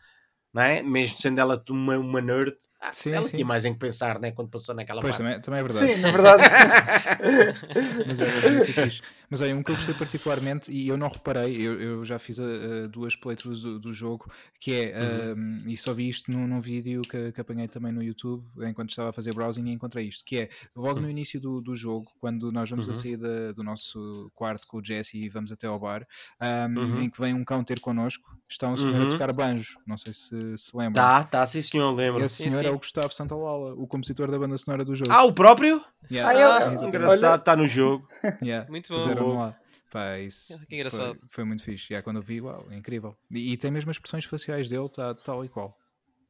[0.53, 0.83] não é?
[0.83, 2.55] Mesmo sendo ela uma, uma nerd,
[2.85, 3.37] ah, Sim, ela sim.
[3.37, 4.31] tinha mais em que pensar, né?
[4.33, 5.25] Quando passou naquela Pois, parte.
[5.25, 5.95] também, também é verdade.
[5.95, 6.43] Sim, na verdade.
[8.07, 9.01] Mas, é, fixe.
[9.31, 12.39] Mas olha, um que eu gostei particularmente e eu não reparei, eu, eu já fiz
[12.39, 14.31] uh, duas playthroughs do, do jogo,
[14.61, 15.63] que é, Uhum.
[15.65, 18.91] um, e só vi isto num, num vídeo que, que apanhei também no YouTube enquanto
[18.91, 22.07] estava a fazer browsing e encontrei isto, que é logo no início do, do jogo,
[22.21, 22.99] quando nós vamos a Uhum.
[22.99, 26.07] sair da- do nosso quarto com o Jesse e vamos até ao bar,
[26.69, 27.01] um, Uhum.
[27.03, 29.03] em que vem um cão ter connosco, está senhor Uhum.
[29.05, 31.03] a tocar banjo, não sei se se lembram.
[31.03, 32.23] Tá, tá, sim senhor, lembro.
[32.25, 32.69] Esse Sim, senhor sim.
[32.69, 35.11] é o Gustavo Santaolalla, o compositor da banda sonora do jogo.
[35.11, 35.83] Ah, o próprio?
[36.11, 36.31] Yeah.
[36.31, 36.87] Ah, eu- Ah.
[36.87, 38.07] Engraçado, está no jogo.
[38.43, 38.71] Yeah.
[38.71, 39.55] Muito bom.
[39.91, 41.17] Pá, isso Ah, que engraçado.
[41.21, 41.95] Foi, foi muito fixe.
[41.95, 43.17] Já quando eu vi, uau, é incrível.
[43.31, 45.79] E, e tem mesmo as expressões faciais dele, está tal e qual.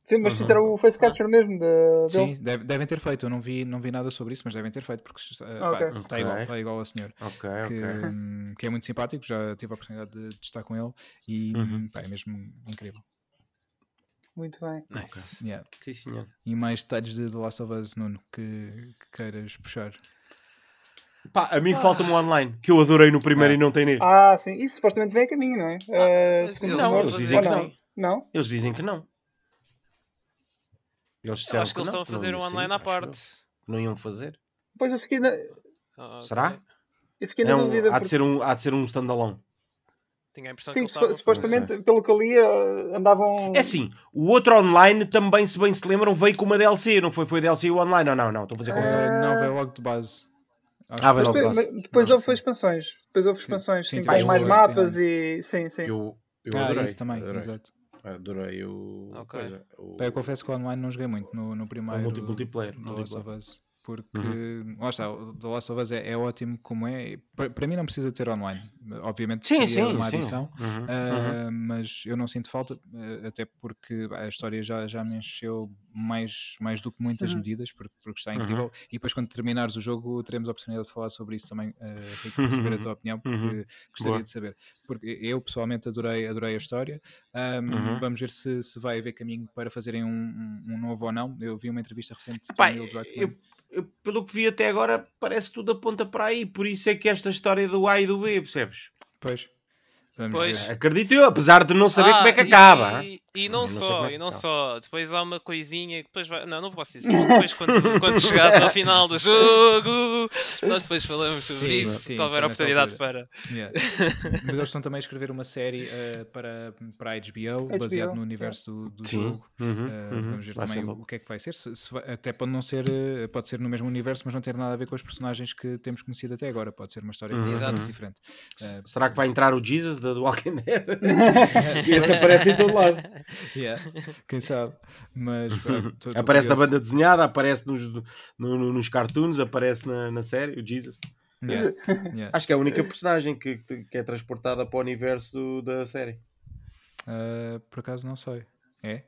[0.06, 0.38] Sim, mas Uhum.
[0.40, 1.64] fizeram o face capture mesmo de.
[2.10, 3.24] Sim, deve- devem ter feito.
[3.24, 5.86] Eu não vi, não vi nada sobre isso, mas devem ter feito porque está Ok.
[6.20, 6.46] igual, Ok.
[6.46, 7.10] tá igual ao senhor.
[7.22, 7.84] Ok, Que, ok.
[8.10, 10.92] hum, que é muito simpático, já tive a oportunidade de, de estar com ele
[11.26, 11.62] e Uhum.
[11.76, 12.36] hum, pá, é mesmo
[12.68, 13.00] incrível.
[14.36, 14.84] Muito bem.
[14.90, 15.44] Nice.
[15.44, 15.64] Yeah.
[15.80, 16.28] Sim, senhor.
[16.44, 19.92] E mais detalhes de The Last of Us, Nuno, que, que queiras puxar.
[21.32, 23.56] Pá, a mim falta-me o online, que eu adorei no primeiro Ah.
[23.56, 24.00] e não tem nele.
[24.02, 24.54] Ah, sim.
[24.56, 25.78] Isso supostamente vem a caminho, não é?
[26.48, 27.62] Segundo eles não, vão eles dizem que não?
[27.62, 27.72] não.
[27.96, 28.30] Não?
[28.34, 29.06] Eles dizem que não.
[31.22, 33.18] Eles acho que eles não, estão a que não fazer ia um online à parte.
[33.64, 34.38] Que Não iam fazer.
[34.78, 35.30] Pois eu fiquei na,
[35.96, 36.22] Ah, ok.
[36.28, 36.58] Será?
[37.20, 37.88] eu fiquei na É um- dúvida.
[37.88, 39.40] há, de porque- ser um, há de ser um standalone.
[40.34, 41.14] Tinha a impressão Sim, que estavam.
[41.14, 43.52] supostamente, pelo que eu li, eh, andavam.
[43.54, 47.12] É assim, o outro online também, se bem se lembram, veio com uma DLC, não
[47.12, 47.24] foi?
[47.24, 48.04] Foi DLC e o online?
[48.10, 48.98] Não, não, não, estou a fazer confusão.
[48.98, 49.06] Ah.
[49.06, 50.24] Uh, não, veio logo de base.
[50.90, 51.72] Ah, Mas logo foi- de depois, base.
[51.72, 52.32] mas depois Acho houve sim.
[52.32, 52.84] expansões.
[53.06, 55.40] Depois houve Sim, expansões, sim, sim, depois com mais mapas e.
[55.42, 55.82] Sim, sim.
[55.82, 56.84] Eu, eu Ah, adorei.
[56.84, 57.38] isso também, adorei.
[57.38, 57.70] exato.
[58.02, 59.12] Adorei o.
[59.14, 59.40] Ok.
[59.40, 62.74] Coisa, o, eu confesso que o online não joguei muito no, no primeiro multi- multiplayer,
[62.76, 63.38] Last multiplayer.
[63.84, 64.18] Porque,
[64.78, 67.18] lá está, o The Last of Us é, é ótimo como é.
[67.36, 68.62] Para, para mim não precisa ter online.
[69.02, 70.16] Obviamente Sim, seria sim, uma sim.
[70.16, 70.50] adição.
[70.58, 75.16] Uhum, ah, mas eu não sinto falta, ah, até porque a história já, já me
[75.16, 77.36] encheu mais, mais do que muitas Uhum.
[77.38, 78.40] medidas, porque, porque está Uhum.
[78.42, 78.72] incrível.
[78.88, 81.84] E depois, quando terminares o jogo, teremos a oportunidade de falar sobre isso também, ah,
[82.22, 83.64] Rico, para saber a tua opinião, porque Uhum.
[83.90, 84.22] gostaria Boa.
[84.22, 84.56] de saber.
[84.86, 87.02] Porque eu pessoalmente adorei, adorei a história.
[87.34, 87.98] Uhum.
[87.98, 91.36] Vamos ver se, se vai haver caminho para fazerem um, um- um novo ou não.
[91.38, 93.14] Eu vi uma entrevista recente Epá, do Neil Druckmann.
[93.20, 93.36] eu,
[93.74, 96.46] eu, pelo que vi até agora, parece que tudo aponta para aí.
[96.46, 98.90] Por isso é que esta história do A e do B, percebes?
[99.20, 99.48] Pois.
[100.16, 100.58] Vamos Pois.
[100.60, 100.70] ver.
[100.72, 103.04] Acredito eu, apesar de não saber Ah, como é que e- acaba.
[103.04, 104.40] E, e não não só, é e não acaba.
[104.40, 104.78] só.
[104.80, 106.46] Depois há uma coisinha que depois vai.
[106.46, 107.10] Não, não posso dizer.
[107.12, 109.90] mas Depois, quando, quando chegares ao final do jogo,
[110.68, 111.98] nós depois falamos sobre Sim, isso.
[112.00, 113.28] sim, se houver oportunidade para.
[113.50, 113.72] Yeah.
[114.44, 118.16] Mas eles estão também a escrever uma série eh, para, para a HBO, baseado HBO,
[118.16, 119.22] no universo do, do Sim.
[119.24, 119.46] jogo.
[119.60, 120.30] Uhum, Uh, uhum.
[120.30, 121.54] Vamos ver Vai também o, o que é que vai ser.
[121.54, 124.56] Se- se até pode não ser, uh, pode ser no mesmo universo, mas não ter
[124.56, 126.70] nada a ver com os personagens que temos conhecido até agora.
[126.72, 127.42] Pode ser uma história Uhum.
[127.42, 127.92] completamente Exato.
[127.92, 128.20] diferente.
[128.60, 130.84] S- Uh, Será que vai entrar o Jesus da do Walking Dead?
[131.88, 132.96] Esse aparece em todo lado.
[133.56, 133.80] Yeah,
[134.28, 134.74] Quem sabe?
[135.14, 136.70] Mas pá, tô- tô Aparece na curioso.
[136.72, 138.02] banda desenhada, aparece nos, no-
[138.38, 140.98] no- nos cartoons, aparece na, na série, o Jesus.
[141.42, 141.72] Yeah,
[142.14, 142.30] yeah.
[142.32, 145.84] Acho que é a única personagem que, que é transportada para o universo do- da
[145.84, 146.18] série.
[147.06, 148.44] Uh, por acaso não sei.
[148.82, 149.02] É?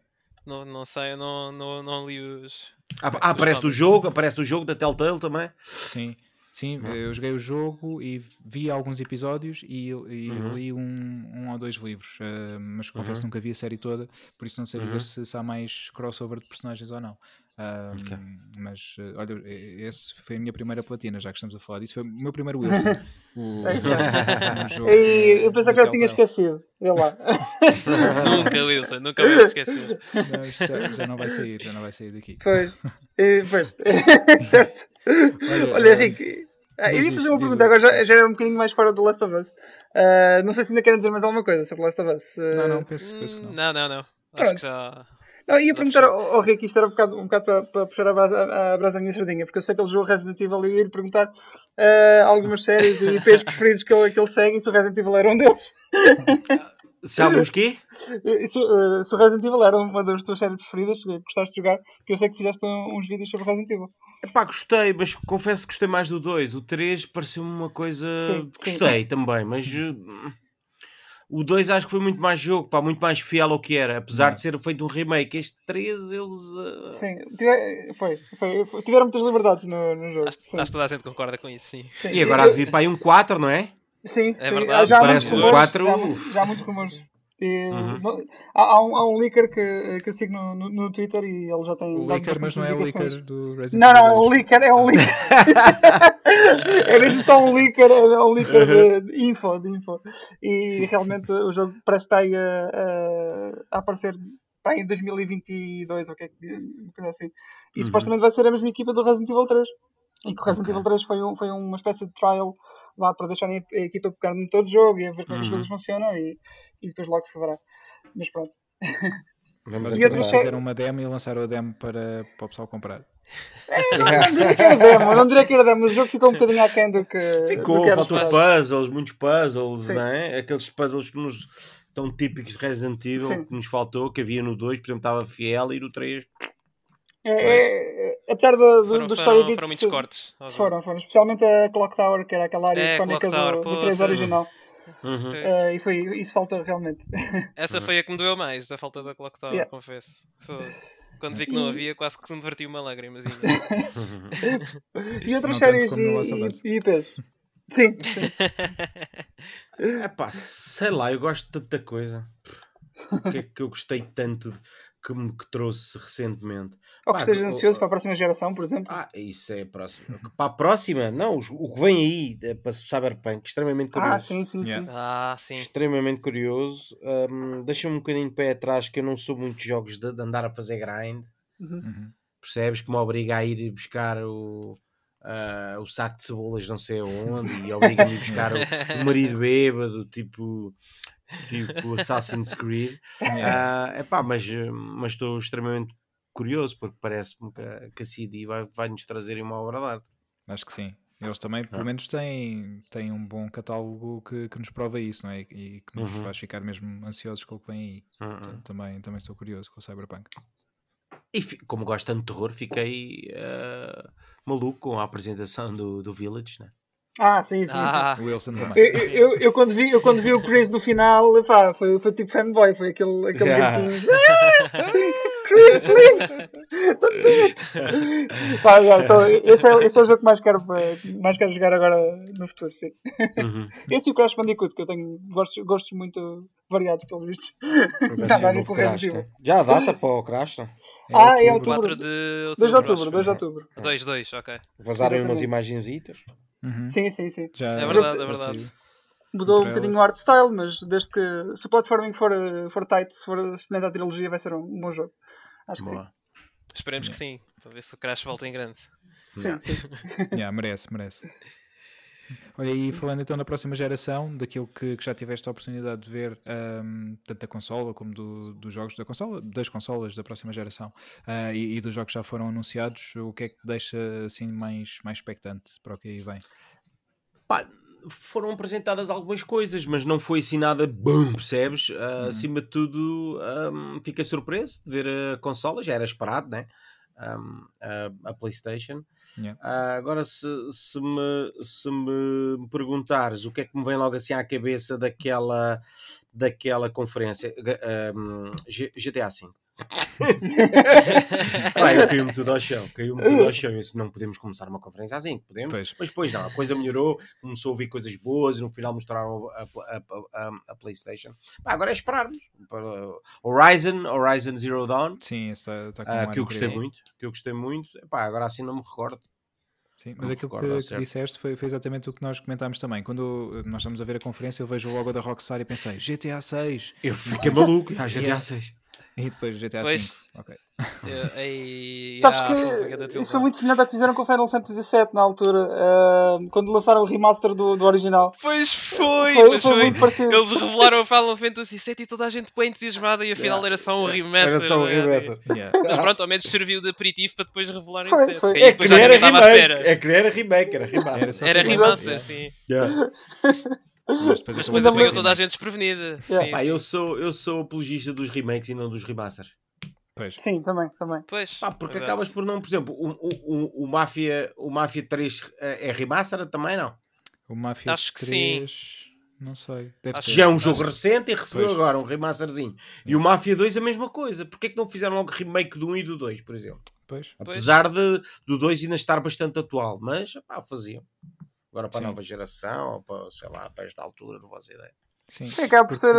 [0.45, 2.75] Não, não sei, eu não, não, não li os.
[3.03, 5.51] Ah, ah, aparece do jogo, aparece do jogo da Telltale também.
[5.63, 6.15] Sim.
[6.57, 6.95] Sim, Uhum.
[6.95, 10.55] eu joguei o jogo e vi alguns episódios e, e Uhum.
[10.55, 13.29] li um, um ou dois livros, uh, mas confesso que Uhum.
[13.29, 15.01] nunca vi a série toda, por isso não sei dizer Uhum.
[15.01, 17.15] se, se há mais crossover de personagens ou não.
[17.59, 18.17] Um, Ok.
[18.59, 21.93] Mas uh, olha, esse foi a minha primeira platina, já que estamos a falar disso.
[21.93, 22.91] Foi o meu primeiro Wilson.
[23.37, 26.65] o, É jogo, E eu uh, pensava que já tinha esquecido.
[26.81, 27.17] Vê lá.
[28.25, 32.37] Nunca, Wilson, nunca me isto já, já não vai sair, já não vai sair daqui.
[32.43, 32.73] Pois.
[33.19, 33.75] E, pois.
[34.49, 34.97] certo.
[35.09, 36.46] Olha, Olha, eh, Henrique.
[36.79, 39.03] Ah, eu ia fazer uma pergunta, agora já, já era um bocadinho mais fora do
[39.03, 39.49] Last of Us.
[39.95, 42.25] Ah, não sei se ainda querem dizer mais alguma coisa sobre Last of Us.
[42.37, 43.53] Não, Ah, não, penso, penso que não.
[43.53, 43.99] Não, não, não.
[43.99, 44.55] Acho Pronto.
[44.57, 45.07] que já.
[45.49, 48.09] Não, ia perguntar ao, ao Rick, isto era um bocado, um bocado para, para puxar
[48.09, 50.41] a brasa, a, a brasa da minha sardinha, porque eu sei que ele jogou Resident
[50.41, 51.31] Evil e ia lhe perguntar
[51.79, 54.99] ah, algumas séries e IPs preferidos que ele, que ele segue e se o Resident
[54.99, 55.73] Evil era um deles.
[57.07, 57.77] Se alguns quê?
[58.25, 61.55] Eh, Se, eh, se o Resident Evil era uma das tuas séries preferidas, que gostaste
[61.55, 63.89] de jogar, que eu sei que fizeste um- uns vídeos sobre Resident Evil.
[64.25, 66.55] Epá, gostei, mas confesso que gostei mais do 2.
[66.55, 68.07] O 3 pareceu-me uma coisa.
[68.27, 68.71] Sim, sim.
[68.79, 69.67] Gostei também, mas.
[69.67, 69.95] eh,
[71.29, 73.97] O 2 acho que foi muito mais jogo, pá, muito mais fiel ao que era,
[73.99, 75.37] apesar de ser feito um remake.
[75.37, 76.55] Este 3, eles.
[76.57, 80.29] eh, Sim, tive- foi, foi, foi- tiveram muitas liberdades no, no jogo.
[80.29, 80.57] Acho, sim.
[80.57, 81.85] acho que toda a gente concorda com isso, sim.
[82.01, 82.11] Sim.
[82.13, 83.73] E agora há de vir para aí um 4, não é?
[84.07, 84.55] Sim, É sim.
[84.55, 85.71] verdade, já há parece muitos um rumores.
[85.73, 87.01] quatro, já, já há muitos rumores.
[87.39, 88.01] E, Uhum.
[88.01, 88.19] não-
[88.55, 91.53] há, há um, há um leaker que, que eu sigo no, no, no Twitter e
[91.53, 91.95] ele já tem.
[91.95, 92.83] O Licker, mas não é o.
[92.83, 94.31] Licker do Resident Não, Evil não, o 2.
[94.31, 95.07] leaker é um leaker.
[96.89, 100.01] é mesmo só um leaker, é um leaker de, de info, de info.
[100.43, 104.15] E realmente o jogo parece estar aí a, a, a aparecer
[104.69, 107.31] em 2022 ou o que é que uma coisa assim.
[107.77, 107.87] E Uhum.
[107.87, 109.69] supostamente vai ser a mesma equipa do Resident Evil 3.
[110.25, 110.73] E que o Resident Ok.
[110.75, 112.57] Evil 3 foi, um, foi uma espécie de trial
[112.99, 115.35] lá para deixarem a, a equipa pegar no todo o jogo e a ver como
[115.35, 115.51] é que as Uhum.
[115.51, 116.39] coisas funcionam e,
[116.83, 117.57] e depois logo se verá.
[118.15, 118.51] Mas pronto.
[119.69, 123.05] Vamos E sé- fizeram uma demo e lançaram a demo para, para o pessoal comprar.
[123.99, 126.33] Não diria que era demo, não diria que era demo, mas o jogo ficou um
[126.35, 127.19] bocadinho aquém do que.
[127.33, 129.95] do Ficou, que era faltou puzzles, muitos puzzles, Sim.
[129.95, 130.39] não é?
[130.39, 131.49] Aqueles puzzles que nos
[131.93, 133.45] tão típicos de Resident Evil Sim.
[133.45, 136.25] que nos faltou, que havia no 2, por exemplo, estava fiel e no 3.
[136.25, 136.56] É,
[137.31, 140.35] é, é, apesar do, do, Foram, do foram, story beats, foram muitos cortes.
[140.53, 140.97] Foram, foram.
[140.99, 144.03] Especialmente a Clock Tower, que era aquela área É, icónica do, do pô, 3 sim.
[144.03, 144.49] original.
[145.03, 145.33] Uhum.
[145.35, 147.05] Eh, e foi, isso faltou realmente.
[147.57, 149.69] Essa foi a que me doeu mais, a falta da Clock Tower, Yeah.
[149.71, 150.29] confesso.
[150.41, 150.65] Foi.
[151.19, 153.35] Quando vi que não havia, quase que me verti uma lágrimazinha.
[155.27, 157.17] E outras Não séries e, e, e IPs?
[157.71, 158.31] Sim, sim.
[160.05, 162.27] Epá, sei lá, eu gosto de tanta coisa.
[163.11, 164.61] O que é que eu gostei tanto de-
[165.07, 166.77] que me que trouxe recentemente?
[167.07, 168.93] Ou que Pá, o- ansioso para a próxima geração, por exemplo.
[168.93, 170.19] Ah, isso é a próxima.
[170.37, 174.15] Para a próxima, não, o que vem aí eh, para o Cyberpunk, extremamente curioso.
[174.15, 174.85] Ah, sim, sim, Yeah.
[174.87, 174.93] sim.
[174.93, 175.55] ah, sim.
[175.55, 176.99] Extremamente curioso.
[177.31, 180.13] Hum, Deixa-me um bocadinho de pé atrás que eu não sou muito de jogos de,
[180.13, 181.25] de andar a fazer grind.
[181.61, 181.77] Uhum.
[181.79, 182.13] Uhum.
[182.41, 184.79] Percebes que me obriga a ir buscar o,
[185.23, 188.59] ah, o saco de cebolas não sei aonde e obriga-me a buscar o, o
[189.05, 190.75] marido bêbado, tipo,
[191.49, 192.99] tipo Assassin's Creed.
[193.21, 193.93] Yeah.
[193.95, 195.95] Ah, epá, mas mas estou extremamente
[196.33, 200.09] curioso porque parece-me que, a- que a CD vai- vai-nos trazer uma obra de arte.
[200.49, 200.95] Acho que sim.
[201.19, 205.33] Eles também, pelo menos, têm, têm um bom catálogo que, que nos prova isso, não
[205.33, 205.41] é?
[205.41, 206.23] E que nos Uhum.
[206.25, 208.05] faz ficar mesmo ansiosos com o que vem aí.
[208.21, 208.31] Hum, hum.
[208.41, 210.29] Portanto, Também, também estou curioso com o Cyberpunk.
[211.33, 214.13] E como gosto tanto de terror, fiquei ah,
[214.47, 216.71] maluco com a apresentação do, do Village, né?
[217.19, 217.69] Ah, sim, sim.
[217.69, 217.73] sim.
[217.75, 218.73] Ah, O Wilson também.
[218.77, 221.99] Eu, eu, eu- eu quando vi, eu quando vi o Chris no final, pá, foi,
[221.99, 223.79] foi tipo fanboy, foi aquele, aquele Yeah.
[223.81, 224.11] gritinho.
[224.13, 224.71] Ah,
[225.47, 226.97] Chris, please!
[227.01, 227.65] Do it!
[228.63, 231.53] Pá, yeah, então, esse, é, esse é o jogo que mais quero, eh, mais quero
[231.53, 231.97] jogar agora
[232.39, 232.93] no futuro, sim.
[233.43, 233.69] Uhum.
[233.91, 237.55] Esse e o Crash Bandicoot, que eu tenho gostos, gostos muito variados, pelos vistos.
[238.17, 239.15] Vai Tá, ser vai o novo com o Resident Crash, Evil.
[239.15, 239.27] né?
[239.43, 240.69] Já a data para o Crash, né?
[241.15, 241.73] Ah, é outubro.
[241.75, 241.75] outubro.
[241.75, 242.57] 4 de outubro.
[242.59, 243.11] 2 de outubro, acho.
[243.11, 243.69] 2 de outubro.
[243.81, 244.59] 2, 2, ok.
[244.79, 246.25] Vazaram umas imagenzitas.
[246.63, 246.91] Uhum.
[246.91, 247.49] Sim, sim, sim.
[247.55, 248.73] Já, É verdade, é verdade.
[249.35, 251.21] Mudou um bocadinho o art style, mas desde que
[251.57, 252.31] se o platforming for,
[252.71, 255.13] for tight, se for semelhante à trilogia, vai ser um, um bom jogo.
[255.69, 255.95] Acho que sim.
[255.95, 256.13] Boa.
[256.75, 258.81] Esperemos que sim, para ver se o Crash volta em grande.
[259.37, 259.61] Sim, Yeah.
[259.61, 259.77] sim.
[260.33, 261.27] Yeah, merece, merece.
[262.59, 266.11] Olha, e falando então na próxima geração, daquilo que, que já tiveste a oportunidade de
[266.11, 270.53] ver, ahm, tanto da consola como do- dos jogos da consola, das consolas da próxima
[270.53, 270.93] geração
[271.27, 273.99] ah, e, e dos jogos que já foram anunciados, o que é que te deixa
[274.25, 276.41] assim mais, mais expectante para o que aí vem?
[277.47, 277.65] Pá,
[278.09, 280.87] foram apresentadas algumas coisas, mas não foi assim nada
[281.35, 281.89] percebes?
[281.91, 282.29] Uhum.
[282.29, 286.67] Acima de tudo, ahm, fiquei surpreso de ver a consola, já era esperado, né?
[287.19, 289.03] Ahm, a, a PlayStation.
[289.39, 289.59] Yeah.
[289.63, 294.17] Ah, agora, se, se, me, se me perguntares o que é que me vem logo
[294.17, 295.81] assim à cabeça daquela,
[296.33, 297.53] daquela conferência,
[298.69, 299.49] G- GTA V.
[301.75, 303.71] Pá, caiu-me tudo ao chão, caiu-me tudo ao chão.
[303.71, 305.73] Eu disse, não podemos começar uma conferência assim, podemos?
[305.73, 305.95] Pois.
[305.99, 309.49] Mas depois não, a coisa melhorou, começou a ouvir coisas boas e no final mostraram
[309.51, 310.03] a, a,
[310.35, 311.35] a, a, PlayStation.
[311.63, 312.39] Pá, agora é esperarmos.
[313.43, 316.75] Horizon, Horizon Zero Dawn, Sim, está, está com ah, que eu gostei aí.
[316.75, 317.89] muito, que eu gostei muito.
[318.09, 319.21] Pá, agora assim não me recordo.
[319.97, 322.39] Sim, Não mas me aquilo recordo que, que disseste foi, foi exatamente o que nós
[322.39, 323.03] comentámos também.
[323.03, 325.97] Quando nós estamos a ver a conferência, eu vejo o logo da Rockstar e pensei
[325.97, 327.95] GTA 6 Eu fiquei maluco.
[327.99, 328.41] Ah, GTA Yeah.
[328.41, 328.75] 6.
[329.17, 330.03] E depois GTA Pois.
[330.03, 330.41] 5.
[330.41, 330.55] Ok.
[331.07, 334.47] Eu- ei, Sabes ah, que isso foi muito semelhante ao que fizeram com o Final
[334.47, 338.33] Fantasy VII na altura, ah, quando lançaram o remaster do, do original.
[338.43, 340.27] Pois foi, Foi- mas foi foi.
[340.27, 343.67] Eles revelaram o Final Fantasy VII e toda a gente bem entusiasmada e afinal Yeah.
[343.69, 344.49] era só um remaster.
[344.49, 345.01] Era só um né?
[345.01, 345.39] remaster.
[345.51, 345.79] Yeah.
[345.83, 348.57] Mas pronto, ao menos serviu de aperitivo para depois revelarem Foi, o foi.
[348.57, 349.73] aí É que era remake.
[349.87, 351.49] É que era remake, era remaster.
[351.49, 352.51] Era remaster, sim.
[352.71, 353.11] Yeah.
[354.09, 355.37] Mas depois Mas apanhou ser toda a remake.
[355.37, 356.21] gente desprevenida.
[356.29, 356.45] Yeah.
[356.47, 356.67] Sim, Pá, sim.
[356.69, 359.51] eu sou, eu sou apologista dos remakes e não dos remasters.
[360.15, 360.37] Pois.
[360.41, 361.23] Sim, também, também.
[361.27, 363.29] Pois, Pá, porque é acabas por não, por exemplo, o, o,
[363.83, 366.95] o, o, Mafia, o Mafia 3 é remaster também não.
[367.49, 368.57] O Mafia Acho que sim.
[368.59, 369.07] 3.
[369.39, 369.93] Não sei.
[370.03, 370.37] Deve Acho ser.
[370.37, 371.77] Já é um Acho- jogo recente e recebeu Pois.
[371.79, 372.75] agora um remasterzinho.
[373.05, 374.47] E o Mafia 2 a mesma coisa.
[374.47, 376.81] Porquê que não fizeram logo remake do 1 e do 2, por exemplo?
[377.07, 377.35] Pois.
[377.37, 377.51] Pois.
[377.51, 379.99] Apesar de, do 2 ainda estar bastante atual.
[380.01, 381.05] Mas, pá, faziam.
[381.77, 382.07] Agora para Sim.
[382.07, 384.95] a nova geração, ou para, sei lá, para esta altura, não faço ideia.
[385.29, 385.47] Sim.
[385.47, 386.15] Sim, acaba por ser.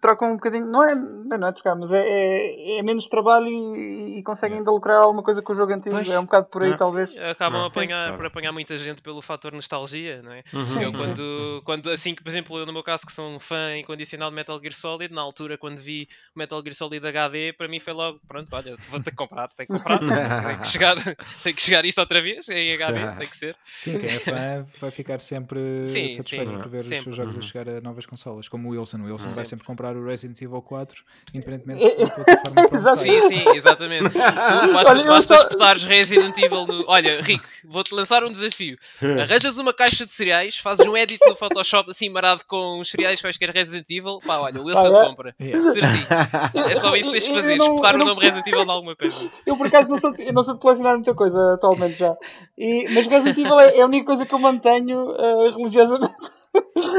[0.00, 0.66] Trocam um bocadinho.
[0.66, 4.70] Não é, não é trocar, mas é, é, é menos trabalho e, e conseguem ainda
[4.70, 5.94] lucrar alguma coisa com o jogo antigo.
[5.94, 6.08] Pois.
[6.08, 7.10] É um bocado por aí, talvez.
[7.16, 8.16] Acabam Não, a apanhar, claro.
[8.16, 10.42] por apanhar muita gente pelo fator nostalgia, não é?
[10.66, 10.82] Sim.
[10.84, 13.76] Eu quando, quando, assim que, por exemplo, eu no meu caso que sou um fã
[13.76, 17.68] incondicional de Metal Gear Solid, na altura quando vi o Metal Gear Solid HD, para
[17.68, 20.96] mim foi logo, pronto, olha, vou ter que comprar, tenho que comprar, tem que chegar,
[21.42, 23.56] tem que chegar isto outra vez em HD, tem que ser.
[23.64, 27.04] Sim, quem é fã vai ficar sempre Sim, satisfeito sim, por ver os sempre.
[27.04, 27.42] seus jogos a Uhum.
[27.42, 28.98] chegar a novas consolas, como o Wilson.
[28.98, 29.48] O Wilson vai Sempre.
[29.48, 31.02] sempre comprar o Resident Evil 4,
[31.34, 32.96] independentemente da plataforma para onde Exato.
[32.98, 33.20] sai.
[33.22, 34.10] Sim, sim, exatamente.
[34.10, 34.18] Tu
[34.72, 36.84] basta, Olha, basta espetares Resident Evil no.
[36.86, 38.78] Olha, Rico, vou-te lançar um desafio.
[39.02, 43.20] Arranjas uma caixa de cereais, fazes um edit no Photoshop assim marado com os cereais
[43.20, 45.08] quaisquer Resident Evil, pá, olha, o Wilson Ah, é?
[45.08, 45.34] compra.
[45.40, 45.72] Yeah.
[45.72, 46.66] Certinho.
[46.68, 48.64] É só isso que tens de fazer, não- espetar eu o não- nome Resident Evil
[48.64, 49.30] de alguma coisa.
[49.46, 52.16] Eu por acaso não sou, eu não sou de colecionar muita coisa atualmente já.
[52.56, 56.14] E, mas Resident Evil é, é a única coisa que eu mantenho uh, religiosamente.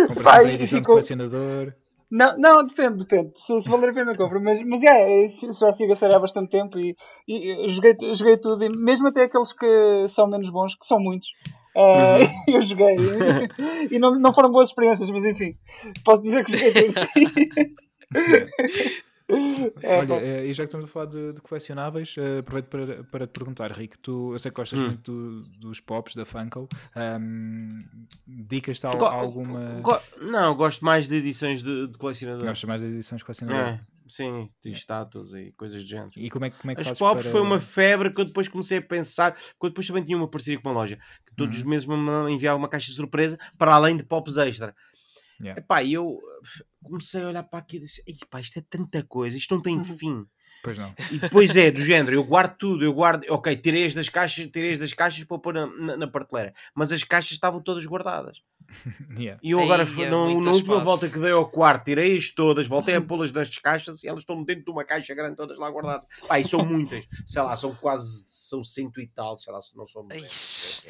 [0.08, 1.74] Compras a e edição de ficou- colecionador.
[2.12, 3.32] Não, não, depende, depende.
[3.38, 6.50] Se, se valer a pena compro, mas, mas é, já sigo a série há bastante
[6.50, 6.94] tempo e,
[7.26, 11.30] e joguei, joguei tudo, e mesmo até aqueles que são menos bons, que são muitos.
[11.74, 12.20] uh,
[12.52, 12.98] eu joguei
[13.90, 15.56] e não, não foram boas experiências, mas enfim,
[16.04, 17.00] posso dizer que joguei tudo.
[19.84, 23.04] É, Olha, eh, e já que estamos a falar de, de colecionáveis, eh, aproveito para,
[23.06, 24.88] para te perguntar, Rico, tu, eu sei que gostas Hum.
[24.88, 27.80] muito do- dos pops da Funko, ahm,
[28.28, 29.82] dicas-te a, Go- a alguma...
[29.82, 32.48] go- não, gosto mais de edições de, de colecionador.
[32.48, 33.62] Gostas mais de edições colecionador?
[33.62, 36.12] É, sim, de estátuas e coisas do género.
[36.16, 37.32] E como é, que- como é que As pops para...
[37.32, 40.28] foi uma febre que eu depois comecei a pensar, que eu depois também tinha uma
[40.28, 41.62] parceria com uma loja, que todos Uhum.
[41.64, 44.76] os meses me enviava uma caixa de surpresa para além de pops extra.
[45.42, 45.60] Yeah.
[45.60, 46.20] Epá, eu
[46.84, 49.78] comecei a olhar para aquilo e disse, "Epá, isto é tanta coisa, isto não tem
[49.78, 49.84] Uhum.
[49.84, 50.26] fim.
[50.64, 50.94] Pois não.
[51.12, 54.46] E depois é do género, eu guardo tudo, eu guardo, ok, tirei as das caixas,
[54.52, 57.86] tirei as das caixas para pôr na, na, na prateleira, mas as caixas estavam todas
[57.86, 58.42] guardadas.
[59.18, 59.40] Yeah.
[59.44, 60.18] E eu agora, é muito na
[60.52, 60.86] última espaço.
[60.86, 64.42] volta que dei ao quarto, tirei-as todas, voltei a pô-las nas caixas e elas estão
[64.44, 66.08] dentro de uma caixa grande, todas lá guardadas.
[66.28, 69.76] Pá, e são muitas, sei lá, são quase, são cento e tal, sei lá, se
[69.78, 70.08] não são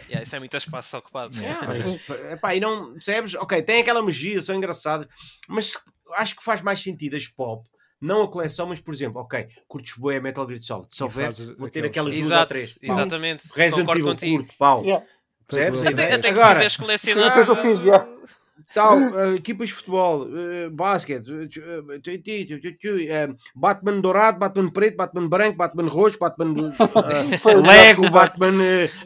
[0.08, 1.36] yeah, isso é muito espaço ocupado.
[1.38, 1.68] Yeah.
[1.68, 2.00] Mas,
[2.34, 3.34] epá, e não, percebes?
[3.36, 5.08] Ok, tem aquela magia, são engraçados,
[5.48, 5.78] mas
[6.16, 7.68] acho que faz mais sentido as pop,
[8.00, 11.70] não a coleção, mas por exemplo, ok, curtes bué Metal Gear Solid, se houver, vou
[11.70, 12.74] ter aqueles- aquelas duas ou três.
[12.78, 12.98] pau.
[12.98, 13.44] exatamente.
[13.54, 14.38] Resident Evil, contigo.
[14.38, 14.84] curto, pau.
[14.84, 15.06] Yeah.
[15.52, 15.82] Percebes?
[15.82, 17.32] Que Até, que Agora, quiseres colecionar.
[17.34, 18.08] Foi o que eu fiz, já.
[18.74, 25.90] tal, eh, equipas de futebol, eh, basquete, eh, Batman dourado, Batman preto, Batman branco, Batman
[25.90, 26.72] roxo, Batman
[27.68, 28.10] Lego.
[28.10, 28.54] Batman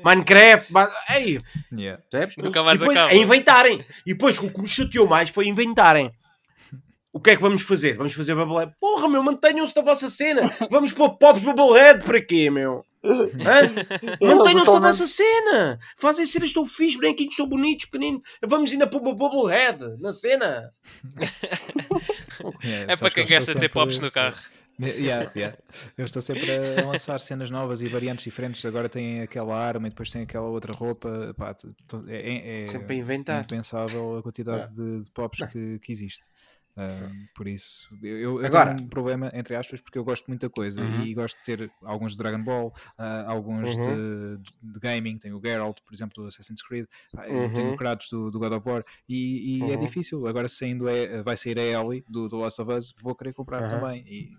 [0.04, 1.39] Minecraft, Ba- Ei,
[1.76, 2.02] Yeah.
[2.12, 2.38] percebes?
[2.38, 3.12] Nunca mais depois, acaba.
[3.14, 3.84] a inventarem.
[4.06, 6.12] E depois o que me chateou mais foi inventarem.
[7.12, 7.96] O que é que vamos fazer?
[7.96, 8.74] Vamos fazer Bubblehead?
[8.80, 10.52] Porra, meu, mantenham-se da vossa cena.
[10.70, 12.84] Vamos pôr Pops Bubblehead para quê, meu?
[14.22, 15.80] Mantenham-se da vossa cena.
[15.97, 18.22] Fazem cenas tão fixes, branquinhos, tão bonitos, pequeninos.
[18.45, 20.72] Vamos ainda pôr uma Bubblehead na cena.
[22.62, 24.36] É sabes para que quem gosta de ter pops no carro.
[24.80, 25.58] Yeah, yeah.
[25.97, 28.64] Eu estou sempre a lançar cenas novas e variantes diferentes.
[28.66, 31.34] Agora tem aquela arma e depois tem aquela outra roupa.
[31.38, 31.56] Pá,
[32.08, 33.43] é, é, Sempre a inventar.
[33.43, 36.24] impensável a quantidade de, de pops que, que existe.
[36.78, 40.30] Ah, por isso, eu, eu, Agora- tenho um problema, entre aspas, porque eu gosto de
[40.30, 41.02] muita coisa Uhum.
[41.04, 43.78] e gosto de ter alguns de Dragon Ball, ah, alguns Uhum.
[43.78, 45.18] de, de gaming.
[45.18, 46.86] Tenho o Geralt, por exemplo, do Assassin's Creed,
[47.30, 47.74] eu tenho Uhum.
[47.74, 49.80] o Kratos do, do God of War e, e é Uhum.
[49.80, 50.28] difícil.
[50.28, 53.62] Agora, saindo é, vai sair a Ellie do, do Last of Us, vou querer comprar
[53.62, 53.68] Uhum.
[53.70, 54.04] também.
[54.06, 54.38] E,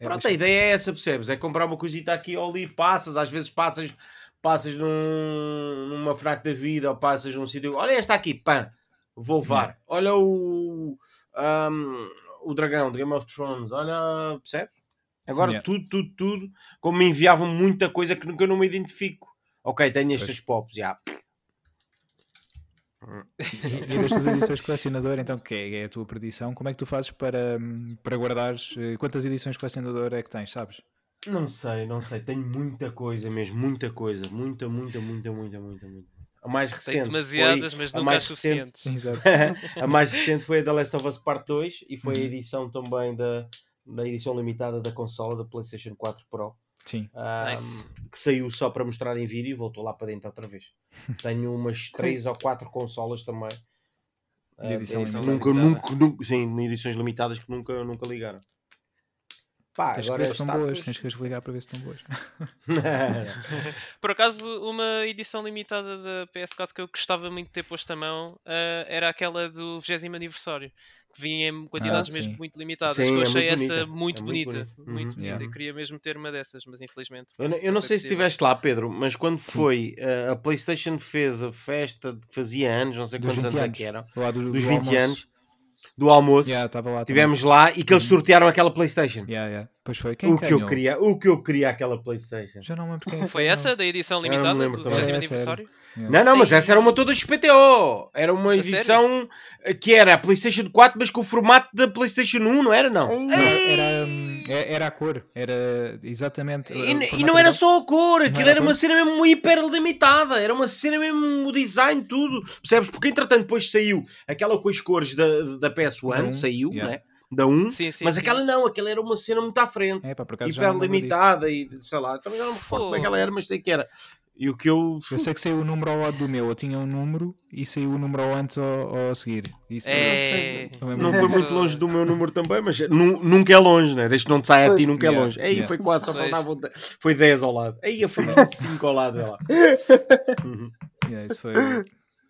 [0.00, 1.28] é Pronto, a ideia é essa, percebes?
[1.28, 3.94] É comprar uma coisita aqui ou ali, passas, às vezes passas,
[4.42, 7.74] passas num, numa fraca da vida ou passas num sítio.
[7.74, 8.70] Olha esta aqui, pã,
[9.14, 9.78] vou levar.
[9.86, 10.96] Olha o,
[11.38, 12.08] ahm,
[12.44, 14.74] o dragão de Game of Thrones, olha, percebes?
[15.26, 15.64] Agora Yeah.
[15.64, 19.28] tudo, tudo, tudo, como me enviavam muita coisa que nunca eu não me identifico.
[19.62, 20.98] Ok, tenho estas pops, já.
[23.38, 26.78] E, e destas edições colecionador, então, que é, é a tua perdição, como é que
[26.78, 27.58] tu fazes para,
[28.02, 28.74] para guardares?
[28.76, 30.80] eh, Quantas edições colecionador é que tens, sabes?
[31.26, 35.86] Não sei, não sei, tenho muita coisa mesmo, muita coisa, muita, muita, muita, muita, muita,
[35.86, 36.17] muita.
[36.48, 36.94] A mais recente.
[36.94, 38.86] Tem demasiadas, foi- mas a nunca mais recente- suficientes.
[39.06, 39.20] Exato.
[39.84, 42.24] a mais recente foi a The Last of Us Part 2 e foi a Uhum.
[42.24, 43.46] edição também da,
[43.86, 47.08] da edição limitada da consola da PlayStation 4 Pro Sim.
[47.14, 47.86] ahm, Nice.
[48.10, 50.64] que saiu só para mostrar em vídeo e voltou lá para dentro outra vez.
[51.22, 53.50] Tenho umas 3 ou 4 consolas também.
[54.60, 55.26] De edição Eh, limitada.
[55.30, 58.40] nunca, nunca, nunca, sim, em edições limitadas que nunca, nunca ligaram.
[59.78, 61.68] Pá, Tens que agora ver se são boas, tens que as ligar para ver se
[61.68, 62.00] estão boas.
[64.00, 67.94] Por acaso, uma edição limitada da PS4 que eu gostava muito de ter posto a
[67.94, 70.72] mão ah, era aquela do 20 aniversário,
[71.14, 72.38] que vinha em quantidades Ah, mesmo sim.
[72.38, 72.96] muito limitadas.
[72.96, 73.86] Sim, que eu é achei muito essa bonita.
[73.86, 74.52] muito É muito bonita.
[74.52, 74.72] bonita.
[74.78, 74.94] Muito Uhum.
[74.94, 75.20] bonita.
[75.22, 75.44] Yeah.
[75.44, 77.28] Eu queria mesmo ter uma dessas, mas infelizmente.
[77.38, 80.98] Eu, não- eu não sei se estiveste lá, Pedro, mas quando foi uh, a PlayStation
[80.98, 84.50] fez a festa que fazia anos, não sei Dos quantos 20 anos é que do,
[84.50, 84.96] dos do 20 almoço.
[84.98, 85.28] anos,
[85.98, 88.08] do almoço, Yeah, lá tivemos lá e que eles Uhum.
[88.10, 89.24] sortearam aquela PlayStation.
[89.28, 89.68] Yeah, yeah.
[89.88, 90.14] Pois foi.
[90.14, 92.60] Quem O que eu queria, o que eu queria aquela PlayStation.
[92.60, 94.82] Já não me lembro quem é Foi essa da edição Eu não me limitada lembro
[94.82, 95.00] do também.
[95.00, 95.68] 20 É, aniversário?
[95.96, 96.18] Yeah.
[96.18, 98.10] Não, não, mas essa era uma toda XPTO.
[98.12, 99.26] Era uma edição
[99.64, 102.90] eh, que era a PlayStation 4, mas com o formato da PlayStation 1, não era?
[102.90, 103.18] Não.
[103.18, 106.70] Não, era, hum, é- era a cor, era exatamente.
[106.74, 110.38] E, o e não era só a cor, aquilo era uma cena mesmo hiper limitada,
[110.38, 112.42] era uma cena mesmo o design, tudo.
[112.60, 112.90] Percebes?
[112.90, 115.24] Porque entretanto depois saiu aquela com as cores da,
[115.58, 116.92] da PS1, Da um, saiu, yeah.
[116.92, 117.00] né?
[117.30, 118.04] Da 1, Sim, sim.
[118.04, 118.22] mas sim.
[118.22, 121.98] aquela não, aquela era uma cena muito à frente, É, pá, hiper limitada e sei
[121.98, 123.86] lá, também não me recordo como é que ela era, mas sei que era.
[124.40, 125.00] E o que eu.
[125.10, 127.66] Eu sei que saiu o número ao lado do meu, eu tinha um número e
[127.66, 129.42] saiu o número ao antes ou ao a seguir.
[129.68, 130.70] Isso É...
[130.80, 134.08] Não Não foi muito longe do meu número também, mas nu- nunca é longe, né?
[134.08, 135.40] Desde que não te saia a ti, nunca é longe.
[135.40, 135.66] Aí yeah.
[135.66, 136.52] foi quase, só faltava.
[136.52, 136.60] um
[137.00, 137.78] Foi 10 ao lado.
[137.82, 139.38] Aí foi 25 ao lado dela.
[140.44, 140.70] Uhum.
[141.08, 141.54] Yeah, isso foi,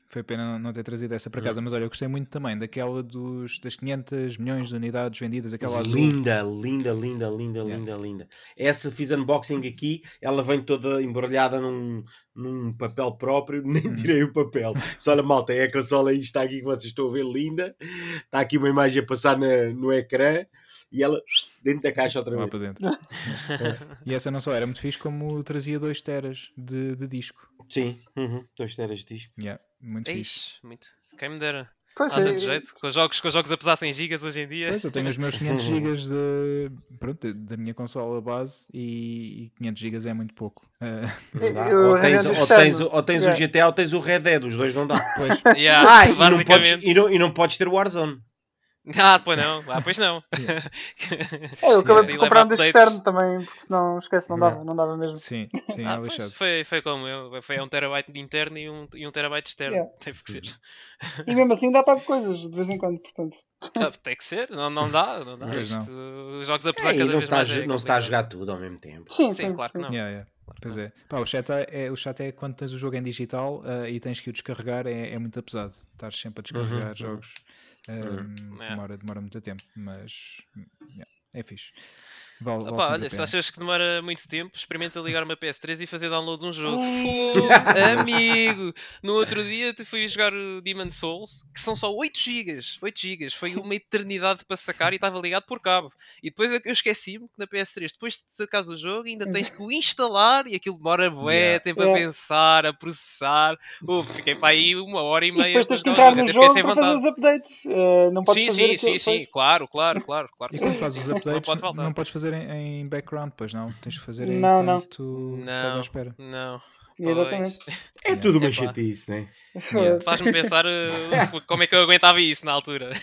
[0.09, 3.03] foi pena não- ter trazido essa para casa, mas olha, eu gostei muito também daquela
[3.03, 5.95] dos, das 500 milhões de unidades vendidas, aquela azul.
[5.95, 7.77] Linda, linda, linda, linda, Yeah.
[7.77, 8.29] linda, linda.
[8.57, 12.03] Essa fiz unboxing aqui, ela vem toda embrulhada num,
[12.39, 13.95] num papel próprio, nem Uhum.
[13.95, 14.73] tirei o papel.
[14.99, 17.75] Só olha, malta, é a consola aí está aqui que vocês estão a ver, linda.
[18.17, 20.47] Está aqui uma imagem a passar na- no ecrã
[20.93, 21.21] e ela
[21.63, 22.51] dentro da caixa outra Lá vez.
[22.51, 22.85] para dentro.
[24.07, 27.47] e essa não só era muito fixe, como trazia 2 teras de, de disco.
[27.69, 29.33] Sim, uhum, dois teras de disco.
[29.39, 30.19] Yeah, muito fixe.
[30.21, 30.89] Eish, muito.
[31.19, 31.69] Quem me dera.
[31.99, 32.73] Pois Anda é, de jeito.
[32.81, 34.69] Com os jogos, com os jogos a pesar 100 gigas hoje em dia.
[34.69, 39.53] Pois, eu tenho os meus 500 GB de, pronto, da minha consola base e, e
[39.59, 40.65] 500 GB é muito pouco.
[41.35, 41.69] Não dá.
[41.69, 43.45] Eu Ou tens, ou tens, ou tens Yeah.
[43.45, 45.01] o GTA ou tens o Red Dead, os dois não dá.
[45.17, 48.21] pois, Yeah, Ah, e não, podes, e, não, e não podes ter Warzone.
[48.99, 49.65] Ah, pois não.
[49.69, 50.23] Ah, pois não.
[51.63, 54.65] É, eu acabei Sim, por comprar um disco externo também, porque senão esquece, não dava,
[54.65, 55.17] não dava mesmo.
[55.17, 57.43] sim, sim, Ah, é foi, foi como eu.
[57.43, 59.77] Foi um terabyte de interno e um, e um terabyte externo.
[59.77, 59.93] Yeah.
[60.01, 60.43] Teve que ser.
[61.27, 63.37] E mesmo assim dá para coisas, de vez em quando, portanto.
[63.77, 64.51] Ah, tem que ser.
[64.51, 65.19] Não, não dá.
[65.25, 65.47] Não dá.
[65.47, 65.63] Não.
[65.63, 65.91] Isto,
[66.41, 67.51] os jogos a pesar É, cada não vez se, está a, mais.
[67.51, 69.13] é não se está a jogar tudo ao mesmo tempo.
[69.13, 69.91] Sim, Sim, claro que não.
[69.91, 70.31] Yeah, yeah.
[70.63, 70.93] Pois é.
[71.09, 74.01] Pá, o, chato é, o chato é quando tens o jogo em digital ah, e
[74.01, 75.75] tens que o descarregar, é, é muito pesado.
[75.93, 77.35] Estar sempre a descarregar Uhum, jogos
[77.89, 78.69] ah, É.
[78.71, 80.43] demora, demora muito tempo, mas
[80.91, 81.73] yeah, é fixe.
[82.41, 85.83] Vale, vale Opa, olha, a se achas que demora muito tempo, experimenta ligar uma PS3
[85.83, 86.83] e fazer download de um jogo.
[87.03, 87.49] Fogo,
[88.01, 88.73] amigo!
[89.03, 92.61] No outro dia te fui jogar o Demon Souls, que são só 8 GB.
[92.83, 93.31] 8 GB.
[93.31, 95.91] Foi uma eternidade para sacar e estava ligado por cabo.
[96.23, 99.61] E depois eu esqueci-me que na PS3, depois de sacares o jogo, ainda tens que
[99.63, 101.61] o instalar e aquilo demora bué Yeah.
[101.65, 102.05] tempo a Yeah.
[102.07, 103.57] pensar, a processar.
[103.87, 106.23] Uf, fiquei para aí uma hora e E meia depois para tens que entrar jogo,
[106.23, 107.61] no jogo sem para fazer os updates.
[107.67, 110.55] Eh, não podes Sim, fazer sim, sim, sim, claro, claro, claro, claro.
[110.55, 111.85] E quando fazes os Não updates, pode faltar.
[111.85, 113.71] não podes fazer em, em background, pois não?
[113.83, 114.79] Tens que fazer Não, não.
[114.79, 116.15] enquanto estás à Não, espera.
[116.19, 116.61] não.
[117.01, 117.59] Exatamente.
[118.05, 119.29] É tudo uma chatice, né?
[119.73, 120.01] Yeah.
[120.03, 122.91] Faz-me pensar uh, como é que eu aguentava isso na altura.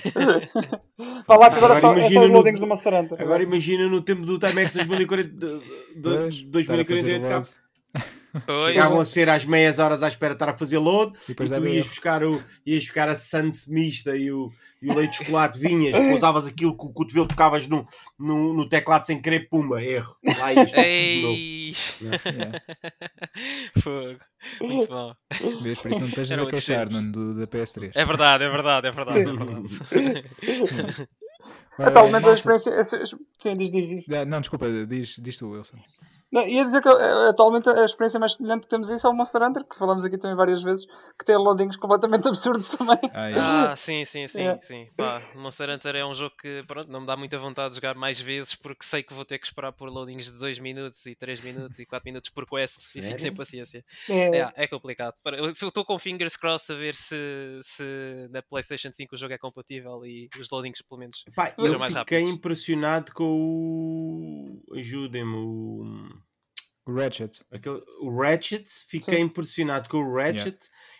[1.29, 3.21] Lá que agora, Agora só, é imagina só os no- loadings do Monster Hunter.
[3.21, 5.63] Agora imagina no tempo do Timex 2040, de, de,
[6.01, 7.35] Pois, de estar a fazer 2048 o cá.
[7.35, 7.49] load.
[8.45, 8.63] Pois.
[8.65, 11.35] Chegavam a ser às meias horas à espera de estar a fazer load E e
[11.35, 11.87] depois tu dava ias erro.
[11.87, 14.49] buscar, o, ias buscar a Sans mista e o,
[14.81, 17.87] e o leite de chocolate, vinhas, pousavas aquilo com o cotovelo, tocavas no,
[18.19, 20.13] no, no teclado sem querer, pumba, erro.
[20.23, 20.75] Lá novo.
[20.75, 21.71] Ei!
[22.01, 22.61] Yeah.
[23.81, 24.19] Fogo.
[24.61, 25.13] Muito bom.
[25.61, 26.89] Vês, por isso não Era a queixar.
[26.89, 27.91] Nuno, do, da PS3.
[27.95, 29.19] É verdade, é verdade, é verdade.
[29.19, 31.07] É verdade.
[31.77, 33.05] Ah, Atualmente a experiência.
[33.41, 34.03] Sim, diz, diz, diz.
[34.15, 35.77] Ah, Não, desculpa, diz, diz tu, Wilson.
[36.31, 39.13] Não, ia dizer que eh, atualmente a experiência mais semelhante que temos isso é o
[39.13, 40.85] Monster Hunter, que falamos aqui também várias vezes,
[41.17, 42.97] que tem loadings completamente absurdos também.
[43.13, 43.71] Ah, yeah.
[43.71, 44.61] Ah, sim, sim, sim, Yeah.
[44.61, 44.87] sim.
[44.97, 47.95] Pá, Monster Hunter é um jogo que pronto, não me dá muita vontade de jogar
[47.95, 51.15] mais vezes porque sei que vou ter que esperar por loadings de 2 minutos e
[51.15, 53.35] 3 minutos e 4 minutos por quest e fico sem Sério?
[53.35, 53.85] paciência.
[54.09, 55.13] É, É, é complicado.
[55.25, 57.15] Eu estou com fingers crossed a ver se,
[57.61, 61.23] se na PlayStation 5 o jogo é compatível e os loadings, pelo menos.
[61.35, 62.35] Pá, Sejam eu mais fiquei rápidos.
[62.35, 64.75] impressionado com o.
[64.77, 66.24] Ajudem-me, o.
[66.85, 67.41] O Ratchet.
[67.51, 70.57] Aquele, o Ratchet, fiquei impressionado com o Ratchet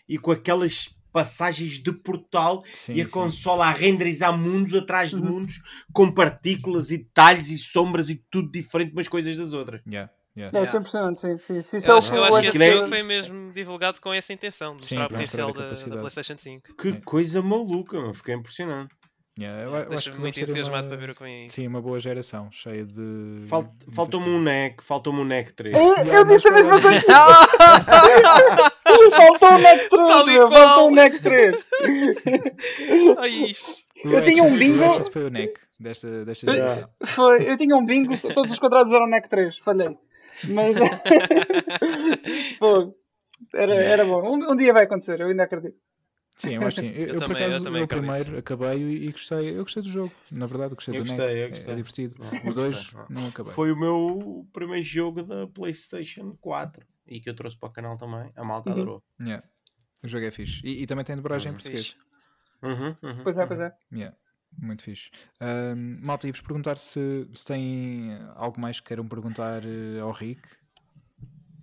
[0.09, 3.11] e com aquelas passagens de portal Sim, e a sim.
[3.11, 5.23] consola a renderizar mundos atrás de Uhum.
[5.23, 5.61] mundos
[5.93, 9.81] com partículas e detalhes e sombras e tudo diferente umas coisas das outras.
[9.88, 10.11] Yeah.
[10.36, 10.57] Yeah.
[10.57, 10.79] É, Yeah.
[10.81, 11.38] 100%, sim.
[11.39, 11.57] sim.
[11.77, 14.75] Isso Eu é acho, eu acho que esse jogo foi mesmo divulgado com essa intenção,
[14.75, 15.99] de Sim, mostrar o potencial da, da.
[16.01, 16.75] PlayStation 5.
[16.75, 17.01] Que É.
[17.05, 18.13] coisa maluca, meu.
[18.13, 18.89] Fiquei impressionado.
[19.38, 21.49] Yeah, eu, eu acho que muito entusiasmado uma, para ver o que vem aí.
[21.49, 23.45] sim, uma boa geração, cheia de.
[23.47, 25.75] Fal- muitas Faltou-me um neck, faltou-me um neck 3.
[25.75, 27.05] É, Yeah, eu disse a mesma coisa.
[27.11, 28.71] Ah!
[29.11, 30.47] Faltou o NEC 3, Tal e meu.
[30.47, 30.67] qual.
[30.67, 31.65] Faltou o NEC 3.
[33.17, 33.86] Ai, isto.
[34.05, 35.03] O Eu tinha um bingo.
[35.11, 36.89] Foi o neck desta, desta geração.
[37.05, 39.57] Foi, eu tinha um bingo, todos os quadrados eram NEC 3.
[39.59, 39.97] Falhei.
[40.45, 40.77] Mas.
[42.59, 42.95] Fogo.
[43.53, 44.21] Era, era bom.
[44.38, 45.75] Um, um dia vai acontecer, eu ainda acredito.
[46.38, 46.88] Sim, eu acho sim.
[46.88, 47.88] Eu, Eu eu, por também- eu acaso, o acredito.
[47.88, 49.49] primeiro acabei e, e gostei.
[49.57, 50.13] Eu gostei do jogo.
[50.31, 51.39] Na verdade, eu gostei Eu do gostei, NEC.
[51.39, 51.73] eu É- gostei.
[51.73, 52.15] É, divertido.
[52.43, 53.27] O eu 2 gostei, não.
[53.29, 53.53] acabei.
[53.53, 57.97] Foi o meu primeiro jogo da PlayStation 4 e que eu trouxe para o canal
[57.97, 58.29] também.
[58.36, 58.75] A malta Uhum.
[58.75, 59.03] adorou.
[59.21, 59.45] Yeah.
[60.03, 60.59] O jogo é fixe.
[60.63, 61.55] E, e também tem dobragem em Uhum.
[61.57, 61.88] português.
[61.88, 61.97] Fixe.
[62.61, 63.65] Uhum, uhum, Pois é, pois uhum.
[63.65, 63.75] é.
[63.93, 64.17] Yeah.
[64.57, 65.11] Muito fixe.
[65.39, 70.41] Ahm, malta, ia-vos perguntar se, se tem algo mais que queiram perguntar eh, ao Rick.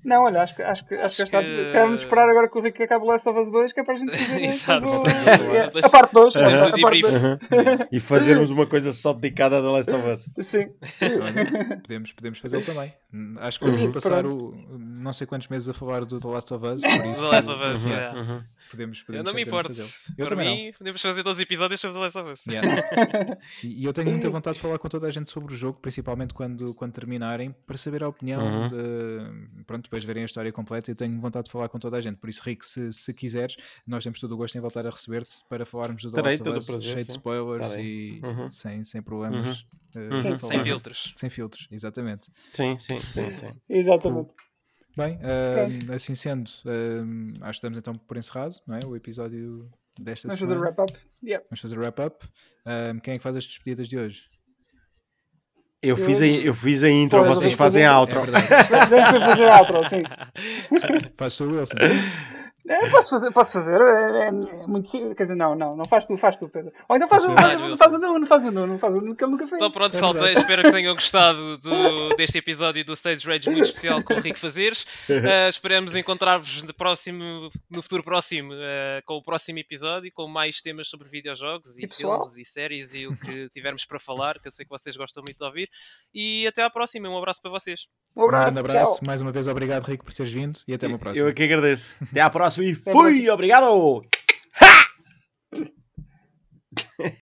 [0.04, 2.00] Não, olha, acho que, acho que, acho que, Acho já está, que- se calhar vamos
[2.00, 3.96] esperar agora que o Rico acabe o Last of Us 2, que é para a
[3.96, 4.86] gente fazer Exato.
[4.86, 6.32] o- a parte 2.
[6.34, 7.02] Fazemos A parte debrief.
[7.02, 7.22] dois.
[7.22, 7.38] Uhum.
[7.92, 10.30] E fazermos uma coisa só dedicada a The Last of Us.
[10.46, 10.70] Sim.
[11.22, 12.92] Olha, podemos, podemos fazê-lo também.
[13.40, 13.92] Acho que vamos Uhum.
[13.92, 17.22] passar o, não sei quantos meses a falar do The Last of Us, por isso
[17.22, 18.42] The Last of Us, Uhum,
[18.72, 18.78] uhum.
[18.78, 19.72] podemos, Eu podemos não me importo.
[19.72, 20.56] Eu Para também não.
[20.56, 22.46] mim, podemos fazer 12 episódios sobre The Last of Us.
[22.46, 23.38] Yeah.
[23.64, 25.78] E e eu tenho muita vontade de falar com toda a gente sobre o jogo,
[25.80, 28.68] principalmente quando, quando terminarem, para saber a opinião, Uhum.
[28.68, 30.90] de, pronto, depois de verem a história completa.
[30.90, 32.16] Eu tenho vontade de falar com toda a gente.
[32.16, 33.56] Por isso, Rick, se, se quiseres,
[33.86, 36.42] nós temos todo o gosto em voltar a receber-te para falarmos do The Terei Last
[36.42, 37.86] of todo o Us, prazer, cheio de spoilers Estarei.
[37.86, 38.52] e Uhum.
[38.52, 39.66] sem, sem problemas.
[39.96, 40.22] Uhum.
[40.22, 41.12] para Sem filtros.
[41.16, 42.28] Sem filtros, exatamente.
[42.52, 43.50] Sim, sim, sim, sim.
[43.68, 44.30] Exatamente.
[44.96, 48.80] Bem, ahm, assim sendo, ahm, acho que estamos então por encerrado, não é?
[48.86, 50.70] O episódio desta Vamos fazer o semana.
[50.76, 50.98] wrap-up.
[51.24, 51.46] Yeah.
[51.48, 52.26] Vamos fazer o wrap-up.
[53.02, 54.22] Quem é que faz as despedidas de hoje?
[55.82, 58.20] Eu fiz a, eu fiz a intro, Pois, vocês eu fazem a É outro.
[58.22, 60.02] Vamos fazer a outro, sim.
[61.16, 61.74] Faz o Wilson.
[62.68, 63.80] É, posso fazer, posso fazer.
[63.80, 64.30] É, é- é
[64.66, 65.16] muito simples.
[65.16, 66.72] Quer dizer, não, não, não faz tu, faz tu, Pedro.
[66.88, 69.16] Ou então faz, o, faz, o- faz o Nuno, faz o Nuno, faz o Nuno,
[69.16, 69.60] que ele nunca fez.
[69.60, 70.20] Então pronto, É saltei.
[70.22, 70.40] verdade.
[70.40, 74.38] Espero que tenham gostado do- deste episódio do Stage Rage muito especial com o Rico
[74.38, 74.82] Fazeres.
[75.08, 80.60] Uh, esperamos encontrar-vos no, próximo, no futuro próximo uh, com o próximo episódio, com mais
[80.62, 82.24] temas sobre videojogos e, E pessoal?
[82.24, 85.22] filmes e séries e o que tivermos para falar, que eu sei que vocês gostam
[85.26, 85.68] muito de ouvir.
[86.14, 87.08] E até à próxima.
[87.08, 87.88] Um abraço para vocês.
[88.14, 88.92] Um abraço, Um grande abraço.
[88.96, 89.00] tchau.
[89.06, 91.26] Mais uma vez, obrigado, Rico, por teres vindo e até uma próxima.
[91.28, 91.96] Eu que agradeço.
[92.10, 93.30] Até à próxima abraço e fui!
[93.30, 94.02] Obrigado!